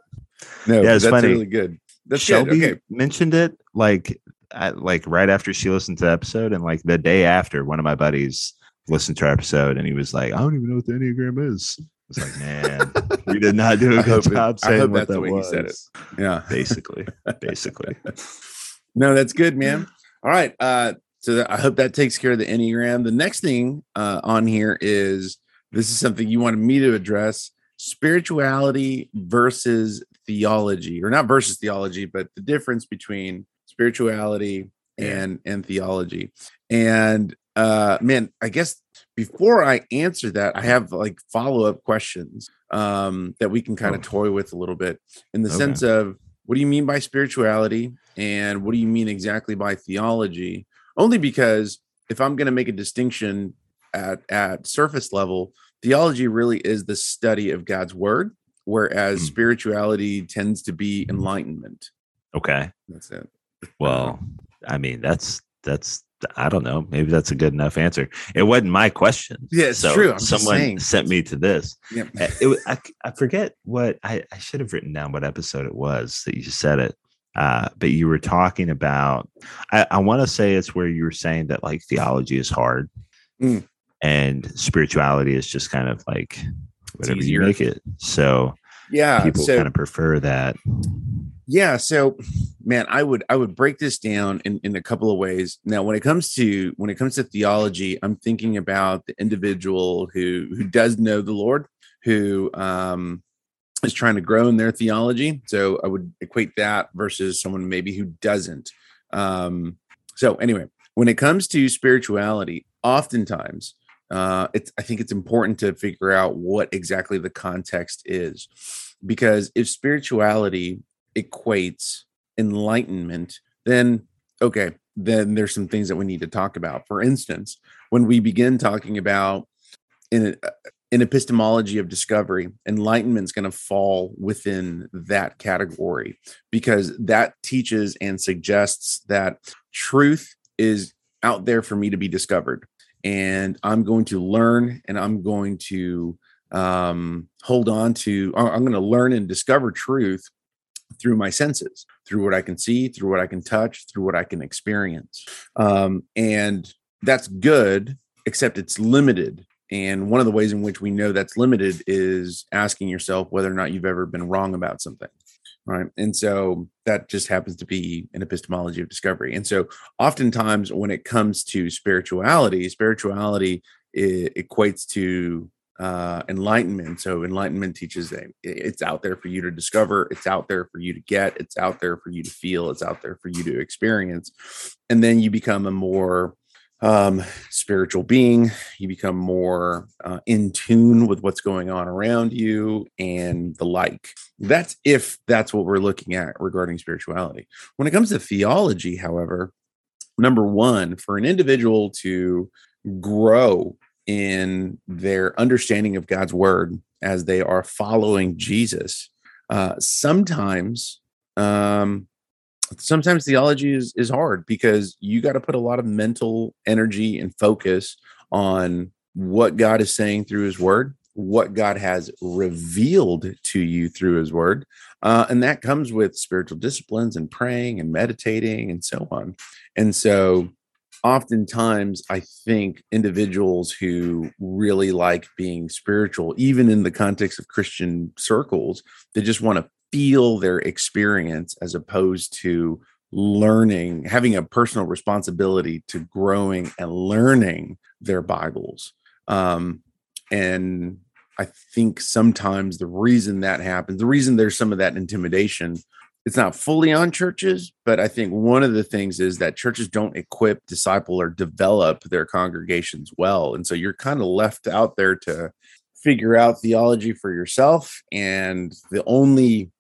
No, 0.67 0.83
yeah, 0.83 0.95
it's 0.95 1.05
that's 1.05 1.11
funny. 1.11 1.29
really 1.29 1.47
good. 1.47 1.79
That's 2.07 2.23
Shelby 2.23 2.59
good. 2.59 2.71
Okay. 2.73 2.81
mentioned 2.91 3.35
it 3.35 3.57
like 3.75 4.21
at, 4.53 4.79
like 4.79 5.07
right 5.07 5.31
after 5.31 5.53
she 5.53 5.71
listened 5.71 5.99
to 5.99 6.05
the 6.07 6.11
episode, 6.13 6.53
and 6.53 6.63
like 6.63 6.83
the 6.83 6.99
day 6.99 7.25
after, 7.25 7.65
one 7.65 7.79
of 7.79 7.85
my 7.85 7.95
buddies 7.95 8.55
listened 8.89 9.17
to 9.19 9.27
our 9.27 9.33
episode, 9.33 9.77
and 9.77 9.87
he 9.87 9.93
was 9.93 10.13
like, 10.13 10.33
"I 10.33 10.39
don't 10.39 10.55
even 10.55 10.69
know 10.69 10.77
what 10.77 10.87
the 10.87 10.93
Enneagram 10.93 11.53
is." 11.53 11.79
It's 12.11 12.19
like, 12.19 12.39
man, 12.41 12.93
we 13.27 13.39
did 13.39 13.55
not 13.55 13.79
do 13.79 13.99
a 13.99 14.03
good 14.03 14.23
job 14.25 14.57
it, 14.57 14.61
saying 14.61 14.91
what 14.91 15.09
that 15.09 15.21
was. 15.21 15.91
Yeah, 16.19 16.43
basically, 16.51 17.07
basically. 17.41 17.97
no, 18.95 19.15
that's 19.15 19.33
good, 19.33 19.57
man. 19.57 19.87
All 20.23 20.31
right, 20.31 20.55
uh, 20.61 20.95
so 21.21 21.37
that, 21.37 21.51
I 21.51 21.57
hope 21.57 21.77
that 21.77 21.95
takes 21.95 22.19
care 22.19 22.33
of 22.33 22.39
the 22.39 22.47
Enneagram. 22.47 23.05
The 23.05 23.11
next 23.11 23.41
thing 23.41 23.83
uh, 23.97 24.21
on 24.23 24.47
here 24.47 24.79
is 24.81 25.39
this 25.71 25.91
is 25.91 25.99
something 25.99 26.29
you 26.29 26.41
wanted 26.41 26.59
me 26.59 26.81
to 26.81 26.95
address 26.95 27.51
spirituality 27.77 29.09
versus 29.15 30.05
theology, 30.27 31.03
or 31.03 31.11
not 31.11 31.27
versus 31.27 31.59
theology, 31.59 32.05
but 32.05 32.29
the 32.37 32.43
difference 32.43 32.85
between 32.85 33.47
spirituality 33.67 34.71
and 34.99 35.39
and 35.47 35.65
theology. 35.65 36.33
And 36.69 37.35
uh 37.57 37.99
man, 38.01 38.33
I 38.41 38.49
guess 38.49 38.81
before 39.15 39.65
I 39.65 39.83
answer 39.91 40.31
that, 40.33 40.57
I 40.57 40.63
have 40.63 40.93
like 40.93 41.19
follow-up 41.33 41.85
questions 41.85 42.51
um 42.71 43.35
that 43.41 43.51
we 43.51 43.63
can 43.63 43.77
kind 43.77 43.95
of 43.95 44.01
oh. 44.01 44.05
toy 44.05 44.31
with 44.31 44.53
a 44.53 44.57
little 44.57 44.77
bit 44.77 45.01
in 45.35 45.43
the 45.43 45.51
okay. 45.51 45.59
sense 45.59 45.83
of 45.83 46.17
what 46.47 46.57
do 46.57 46.61
you 46.61 46.67
mean 46.67 46.87
by 46.87 46.99
spirituality 46.99 47.93
and 48.17 48.63
what 48.63 48.73
do 48.73 48.79
you 48.79 48.87
mean 48.87 49.09
exactly 49.09 49.55
by 49.55 49.75
theology? 49.75 50.67
only 50.97 51.19
because 51.19 51.79
if 52.11 52.21
I'm 52.21 52.37
going 52.37 52.47
to 52.47 52.53
make 52.53 52.69
a 52.69 52.73
distinction 52.73 53.55
at 53.95 54.23
at 54.31 54.67
surface 54.67 55.13
level, 55.13 55.53
theology 55.83 56.29
really 56.29 56.59
is 56.59 56.85
the 56.85 56.97
study 56.97 57.51
of 57.51 57.65
God's 57.65 57.95
word, 57.95 58.35
whereas 58.65 59.21
mm. 59.21 59.27
spirituality 59.27 60.23
tends 60.23 60.63
to 60.63 60.73
be 60.73 61.07
enlightenment. 61.09 61.91
Okay, 62.35 62.71
that's 62.89 63.11
it. 63.11 63.29
Well, 63.79 64.19
I 64.67 64.79
mean, 64.79 65.01
that's 65.01 65.41
that's 65.63 66.05
I 66.37 66.49
don't 66.49 66.65
know. 66.65 66.87
Maybe 66.91 67.11
that's 67.11 67.31
a 67.31 67.35
good 67.35 67.53
enough 67.53 67.79
answer. 67.79 68.09
It 68.35 68.45
wasn't 68.45 68.71
my 68.71 68.91
question. 68.91 69.49
Yeah, 69.51 69.67
it's 69.67 69.79
so 69.79 69.95
true. 69.95 70.13
I'm 70.13 70.19
someone 70.19 70.79
sent 70.79 71.09
me 71.09 71.23
to 71.25 71.37
this. 71.37 71.77
Yeah. 71.93 72.05
Uh, 72.21 72.29
it, 72.41 72.59
I, 72.67 72.79
I 73.05 73.11
forget 73.13 73.55
what 73.65 73.99
I, 74.03 74.25
I 74.33 74.39
should 74.39 74.61
have 74.61 74.73
written 74.73 74.93
down 74.93 75.13
what 75.13 75.25
episode 75.25 75.67
it 75.67 75.75
was 75.75 76.23
that 76.27 76.37
you 76.37 76.43
said 76.45 76.79
it. 76.79 76.97
Uh, 77.35 77.69
but 77.79 77.91
you 77.91 78.09
were 78.09 78.19
talking 78.19 78.69
about, 78.69 79.29
I, 79.73 79.87
I 79.91 79.99
want 80.01 80.21
to 80.21 80.27
say 80.27 80.55
it's 80.55 80.75
where 80.75 80.89
you 80.89 81.05
were 81.05 81.11
saying 81.11 81.47
that 81.47 81.63
like 81.63 81.83
theology 81.83 82.37
is 82.37 82.51
hard 82.51 82.91
mm. 83.41 83.67
and 84.03 84.53
spirituality 84.59 85.35
is 85.35 85.47
just 85.47 85.71
kind 85.71 85.89
of 85.89 86.05
like 86.07 86.39
whatever 86.97 87.23
you 87.23 87.41
make 87.41 87.61
it. 87.61 87.81
So 87.97 88.55
yeah, 88.91 89.23
people 89.23 89.45
so, 89.45 89.57
kind 89.57 89.67
of 89.67 89.73
prefer 89.73 90.21
that. 90.21 90.57
Yeah. 91.47 91.79
So 91.79 92.19
man, 92.65 92.87
I 92.89 93.03
would, 93.03 93.25
I 93.29 93.37
would 93.37 93.55
break 93.55 93.79
this 93.79 93.99
down 93.99 94.41
in, 94.45 94.61
in 94.63 94.77
a 94.77 94.83
couple 94.83 95.11
of 95.11 95.19
ways. 95.19 95.59
Now, 95.65 95.83
when 95.83 95.97
it 95.97 96.01
comes 96.01 96.35
to, 96.35 96.73
when 96.77 96.91
it 96.91 96.97
comes 96.97 97.15
to 97.17 97.25
theology, 97.25 97.99
I'm 98.03 98.17
thinking 98.17 98.57
about 98.57 99.07
the 99.07 99.15
individual 99.21 100.09
who, 100.13 100.49
who 100.57 100.65
does 100.65 100.99
know 100.99 101.23
the 101.23 101.33
Lord, 101.33 101.67
who, 102.05 102.51
um, 102.55 103.23
is 103.85 103.93
trying 103.93 104.15
to 104.15 104.21
grow 104.21 104.47
in 104.49 104.57
their 104.57 104.71
theology. 104.71 105.43
So 105.47 105.81
I 105.83 105.89
would 105.89 106.13
equate 106.21 106.53
that 106.57 106.91
versus 106.95 107.41
someone 107.41 107.69
maybe 107.69 107.93
who 107.97 108.05
doesn't. 108.21 108.71
Um, 109.13 109.79
so 110.15 110.37
anyway, 110.37 110.67
when 110.95 111.09
it 111.09 111.19
comes 111.19 111.49
to 111.49 111.69
spirituality, 111.69 112.67
oftentimes 112.83 113.75
uh, 114.11 114.49
it's 114.53 114.71
I 114.79 114.83
think 114.83 115.01
it's 115.01 115.11
important 115.11 115.59
to 115.61 115.75
figure 115.75 116.13
out 116.13 116.37
what 116.37 116.69
exactly 116.71 117.19
the 117.19 117.31
context 117.31 118.03
is, 118.05 118.47
because 119.05 119.51
if 119.55 119.69
spirituality 119.69 120.83
equates 121.17 122.03
enlightenment, 122.39 123.41
then 123.65 124.07
okay, 124.41 124.73
then 124.97 125.35
there's 125.35 125.55
some 125.55 125.69
things 125.69 125.89
that 125.89 125.97
we 125.97 126.05
need 126.05 126.21
to 126.21 126.27
talk 126.27 126.57
about. 126.57 126.87
For 126.87 127.01
instance, 127.01 127.59
when 127.91 128.07
we 128.07 128.21
begin 128.21 128.59
talking 128.59 128.99
about 128.99 129.49
in 130.11 130.37
an 130.91 131.01
epistemology 131.01 131.79
of 131.79 131.89
discovery, 131.89 132.51
enlightenment 132.67 133.25
is 133.25 133.33
going 133.33 133.51
to 133.51 133.57
fall 133.57 134.15
within 134.19 134.89
that 134.93 135.39
category 135.39 136.19
because 136.51 136.97
that 136.99 137.35
teaches 137.43 137.97
and 138.01 138.21
suggests 138.21 139.01
that 139.09 139.39
truth 139.73 140.35
is 140.59 140.93
out 141.23 141.47
there 141.47 141.63
for 141.63 141.77
me 141.77 141.89
to 141.89 141.97
be 141.97 142.09
discovered. 142.09 142.67
And 143.05 143.59
I'm 143.63 143.85
going 143.85 144.05
to 144.07 144.23
learn 144.23 144.83
and 144.87 144.99
I'm 144.99 145.23
going 145.23 145.59
to 145.69 146.19
um, 146.51 147.29
hold 147.43 147.71
on 147.71 147.95
to, 147.95 148.35
I'm 148.37 148.61
going 148.61 148.73
to 148.73 148.81
learn 148.81 149.15
and 149.15 149.27
discover 149.27 149.73
truth 149.73 150.29
through 151.03 151.17
my 151.17 151.31
senses, 151.31 151.85
through 152.07 152.25
what 152.25 152.35
I 152.35 152.43
can 152.43 152.57
see, 152.57 152.89
through 152.89 153.11
what 153.11 153.21
I 153.21 153.27
can 153.27 153.43
touch, 153.43 153.87
through 153.93 154.05
what 154.05 154.15
I 154.15 154.25
can 154.25 154.41
experience. 154.41 155.27
Um, 155.57 156.05
and 156.15 156.73
that's 157.03 157.27
good, 157.27 157.99
except 158.25 158.57
it's 158.57 158.79
limited 158.79 159.45
and 159.73 160.11
one 160.11 160.21
of 160.21 160.27
the 160.27 160.33
ways 160.33 160.53
in 160.53 160.61
which 160.61 160.83
we 160.83 160.91
know 160.91 161.13
that's 161.13 161.39
limited 161.39 161.83
is 161.87 162.45
asking 162.53 162.89
yourself 162.89 163.29
whether 163.31 163.51
or 163.51 163.55
not 163.55 163.73
you've 163.73 163.87
ever 163.87 164.05
been 164.05 164.29
wrong 164.29 164.55
about 164.55 164.83
something. 164.83 165.09
Right. 165.65 165.87
And 165.97 166.15
so 166.15 166.69
that 166.85 167.09
just 167.09 167.29
happens 167.29 167.57
to 167.57 167.65
be 167.65 168.09
an 168.13 168.21
epistemology 168.21 168.83
of 168.83 168.91
discovery. 168.91 169.35
And 169.35 169.47
so 169.47 169.69
oftentimes 169.99 170.73
when 170.73 170.91
it 170.91 171.05
comes 171.05 171.43
to 171.45 171.71
spirituality, 171.71 172.69
spirituality 172.69 173.63
equates 173.97 174.87
to 174.89 175.49
uh, 175.79 176.23
enlightenment. 176.29 177.01
So 177.01 177.25
enlightenment 177.25 177.77
teaches 177.77 178.11
that 178.11 178.27
it's 178.43 178.83
out 178.83 179.03
there 179.03 179.17
for 179.17 179.29
you 179.29 179.41
to 179.43 179.51
discover, 179.51 180.09
it's 180.11 180.27
out 180.27 180.49
there 180.49 180.67
for 180.67 180.79
you 180.79 180.93
to 180.93 181.01
get, 181.01 181.37
it's 181.39 181.57
out 181.57 181.81
there 181.81 181.97
for 181.97 182.11
you 182.11 182.23
to 182.23 182.31
feel, 182.31 182.71
it's 182.71 182.83
out 182.83 183.03
there 183.03 183.17
for 183.17 183.29
you 183.29 183.43
to 183.45 183.61
experience, 183.61 184.33
and 184.91 185.03
then 185.03 185.21
you 185.21 185.31
become 185.31 185.67
a 185.67 185.71
more 185.71 186.35
um, 186.83 187.23
spiritual 187.49 188.03
being. 188.03 188.51
You 188.79 188.89
become 188.89 189.17
more 189.17 189.87
uh, 190.05 190.19
in 190.27 190.53
tune 190.53 191.07
with 191.07 191.23
what's 191.23 191.41
going 191.41 191.71
on 191.71 191.89
around 191.89 192.33
you 192.33 192.87
and 192.99 193.57
the 193.57 193.65
like. 193.65 194.11
That's 194.39 194.77
if 194.85 195.19
that's 195.29 195.55
what 195.55 195.65
we're 195.65 195.79
looking 195.79 196.15
at 196.15 196.41
regarding 196.41 196.79
spirituality. 196.79 197.47
When 197.77 197.87
it 197.87 197.93
comes 197.93 198.09
to 198.09 198.19
theology, 198.19 198.97
however, 198.97 199.53
number 200.19 200.45
one, 200.45 200.97
for 200.97 201.17
an 201.17 201.25
individual 201.25 201.91
to 202.01 202.51
grow 203.01 203.77
in 204.07 204.79
their 204.89 205.39
understanding 205.39 205.97
of 205.97 206.07
God's 206.07 206.35
word 206.35 206.81
as 207.03 207.25
they 207.25 207.41
are 207.41 207.63
following 207.63 208.37
Jesus, 208.37 209.11
uh, 209.51 209.75
sometimes 209.79 211.01
um, 211.37 212.07
sometimes 212.79 213.25
theology 213.25 213.75
is 213.75 213.93
is 213.97 214.11
hard 214.11 214.47
because 214.47 214.97
you 215.01 215.21
got 215.21 215.33
to 215.33 215.41
put 215.41 215.55
a 215.55 215.61
lot 215.61 215.79
of 215.79 215.85
mental 215.85 216.55
energy 216.67 217.19
and 217.19 217.37
focus 217.39 217.97
on 218.31 218.93
what 219.15 219.57
God 219.57 219.81
is 219.81 219.95
saying 219.95 220.25
through 220.25 220.45
his 220.45 220.59
word, 220.59 220.95
what 221.15 221.55
God 221.55 221.77
has 221.77 222.11
revealed 222.23 223.27
to 223.43 223.61
you 223.61 223.89
through 223.89 224.19
his 224.19 224.33
word. 224.33 224.65
Uh, 225.03 225.27
and 225.29 225.43
that 225.43 225.61
comes 225.61 225.93
with 225.93 226.17
spiritual 226.17 226.59
disciplines 226.59 227.17
and 227.17 227.31
praying 227.31 227.81
and 227.81 227.93
meditating 227.93 228.71
and 228.71 228.83
so 228.83 229.07
on. 229.11 229.37
And 229.77 229.95
so 229.95 230.49
oftentimes 231.05 232.03
I 232.09 232.21
think 232.21 232.83
individuals 232.93 233.73
who 233.73 234.31
really 234.39 234.93
like 234.93 235.27
being 235.37 235.69
spiritual, 235.69 236.35
even 236.37 236.71
in 236.71 236.83
the 236.83 236.91
context 236.91 237.39
of 237.39 237.49
Christian 237.49 238.13
circles, 238.17 238.83
they 239.15 239.23
just 239.23 239.41
want 239.41 239.59
to 239.59 239.69
feel 239.91 240.39
their 240.39 240.59
experience 240.59 241.57
as 241.61 241.75
opposed 241.75 242.39
to 242.43 242.81
learning, 243.11 244.05
having 244.05 244.35
a 244.37 244.43
personal 244.43 244.87
responsibility 244.87 245.85
to 245.89 246.01
growing 246.07 246.71
and 246.79 246.91
learning 246.91 247.79
their 248.01 248.23
Bibles. 248.23 248.95
Um, 249.29 249.83
and 250.31 250.99
I 251.39 251.47
think 251.75 252.01
sometimes 252.01 252.79
the 252.79 252.87
reason 252.87 253.41
that 253.41 253.61
happens, 253.61 253.99
the 253.99 254.07
reason 254.07 254.37
there's 254.37 254.57
some 254.57 254.73
of 254.73 254.79
that 254.79 254.97
intimidation, 254.97 255.77
it's 256.25 256.37
not 256.37 256.55
fully 256.55 256.93
on 256.93 257.11
churches, 257.11 257.73
but 257.85 257.99
I 257.99 258.09
think 258.09 258.33
one 258.33 258.63
of 258.63 258.75
the 258.75 258.85
things 258.85 259.19
is 259.19 259.39
that 259.39 259.57
churches 259.57 259.89
don't 259.89 260.17
equip, 260.17 260.65
disciple, 260.67 261.21
or 261.21 261.29
develop 261.29 262.05
their 262.05 262.25
congregations 262.25 263.13
well. 263.19 263.55
And 263.55 263.67
so 263.67 263.75
you're 263.75 263.93
kind 263.93 264.21
of 264.21 264.27
left 264.27 264.67
out 264.69 264.97
there 264.97 265.17
to 265.17 265.53
figure 265.97 266.37
out 266.37 266.61
theology 266.61 267.13
for 267.13 267.33
yourself. 267.33 268.03
And 268.13 268.73
the 268.91 269.03
only 269.07 269.71